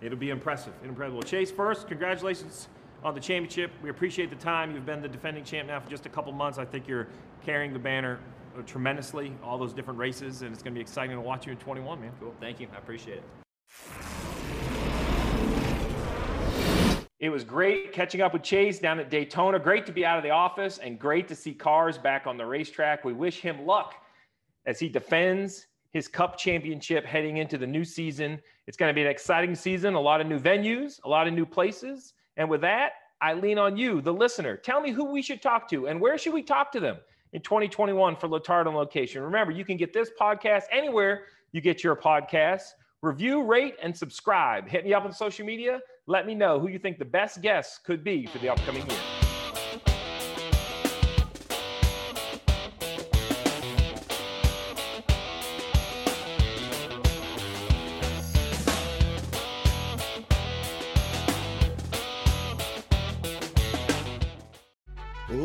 It'll 0.00 0.18
be 0.18 0.30
impressive, 0.30 0.74
incredible. 0.84 1.22
Chase, 1.22 1.50
first, 1.50 1.88
congratulations 1.88 2.68
on 3.02 3.14
the 3.14 3.20
championship. 3.20 3.70
We 3.82 3.90
appreciate 3.90 4.30
the 4.30 4.36
time. 4.36 4.74
You've 4.74 4.86
been 4.86 5.02
the 5.02 5.08
defending 5.08 5.44
champ 5.44 5.68
now 5.68 5.80
for 5.80 5.88
just 5.90 6.06
a 6.06 6.08
couple 6.08 6.32
months. 6.32 6.58
I 6.58 6.64
think 6.64 6.88
you're 6.88 7.08
carrying 7.44 7.72
the 7.72 7.78
banner 7.78 8.18
uh, 8.56 8.62
tremendously, 8.62 9.32
all 9.42 9.58
those 9.58 9.72
different 9.72 9.98
races, 9.98 10.42
and 10.42 10.52
it's 10.52 10.62
going 10.62 10.74
to 10.74 10.78
be 10.78 10.82
exciting 10.82 11.16
to 11.16 11.20
watch 11.20 11.46
you 11.46 11.52
in 11.52 11.58
21, 11.58 12.00
man. 12.00 12.12
Cool. 12.20 12.34
Thank 12.40 12.60
you. 12.60 12.68
I 12.74 12.78
appreciate 12.78 13.18
it. 13.18 13.24
It 17.20 17.30
was 17.30 17.42
great 17.42 17.92
catching 17.92 18.20
up 18.20 18.32
with 18.32 18.44
Chase 18.44 18.78
down 18.78 19.00
at 19.00 19.10
Daytona. 19.10 19.58
Great 19.58 19.86
to 19.86 19.92
be 19.92 20.06
out 20.06 20.18
of 20.18 20.22
the 20.22 20.30
office 20.30 20.78
and 20.78 21.00
great 21.00 21.26
to 21.28 21.34
see 21.34 21.52
cars 21.52 21.98
back 21.98 22.28
on 22.28 22.36
the 22.36 22.46
racetrack. 22.46 23.04
We 23.04 23.12
wish 23.12 23.40
him 23.40 23.66
luck 23.66 23.94
as 24.66 24.78
he 24.78 24.88
defends 24.88 25.66
his 25.90 26.06
cup 26.06 26.38
championship 26.38 27.04
heading 27.04 27.38
into 27.38 27.58
the 27.58 27.66
new 27.66 27.84
season. 27.84 28.40
It's 28.68 28.76
going 28.76 28.90
to 28.90 28.94
be 28.94 29.00
an 29.00 29.08
exciting 29.08 29.56
season, 29.56 29.94
a 29.94 30.00
lot 30.00 30.20
of 30.20 30.28
new 30.28 30.38
venues, 30.38 31.00
a 31.04 31.08
lot 31.08 31.26
of 31.26 31.34
new 31.34 31.46
places. 31.46 32.14
And 32.38 32.48
with 32.48 32.62
that, 32.62 32.92
I 33.20 33.34
lean 33.34 33.58
on 33.58 33.76
you, 33.76 34.00
the 34.00 34.12
listener. 34.12 34.56
Tell 34.56 34.80
me 34.80 34.92
who 34.92 35.04
we 35.04 35.20
should 35.20 35.42
talk 35.42 35.68
to 35.70 35.88
and 35.88 36.00
where 36.00 36.16
should 36.16 36.32
we 36.32 36.42
talk 36.42 36.72
to 36.72 36.80
them 36.80 36.96
in 37.32 37.42
2021 37.42 38.16
for 38.16 38.28
Letarte 38.28 38.66
on 38.66 38.74
location. 38.74 39.22
Remember, 39.22 39.52
you 39.52 39.64
can 39.64 39.76
get 39.76 39.92
this 39.92 40.10
podcast 40.18 40.62
anywhere 40.72 41.24
you 41.52 41.60
get 41.60 41.82
your 41.82 41.96
podcasts. 41.96 42.70
Review, 43.02 43.42
rate, 43.42 43.76
and 43.82 43.96
subscribe. 43.96 44.68
Hit 44.68 44.84
me 44.84 44.92
up 44.94 45.04
on 45.04 45.12
social 45.12 45.46
media. 45.46 45.80
Let 46.06 46.26
me 46.26 46.34
know 46.34 46.58
who 46.58 46.68
you 46.68 46.78
think 46.78 46.98
the 46.98 47.04
best 47.04 47.42
guests 47.42 47.78
could 47.78 48.02
be 48.02 48.26
for 48.26 48.38
the 48.38 48.48
upcoming 48.48 48.88
year. 48.88 49.17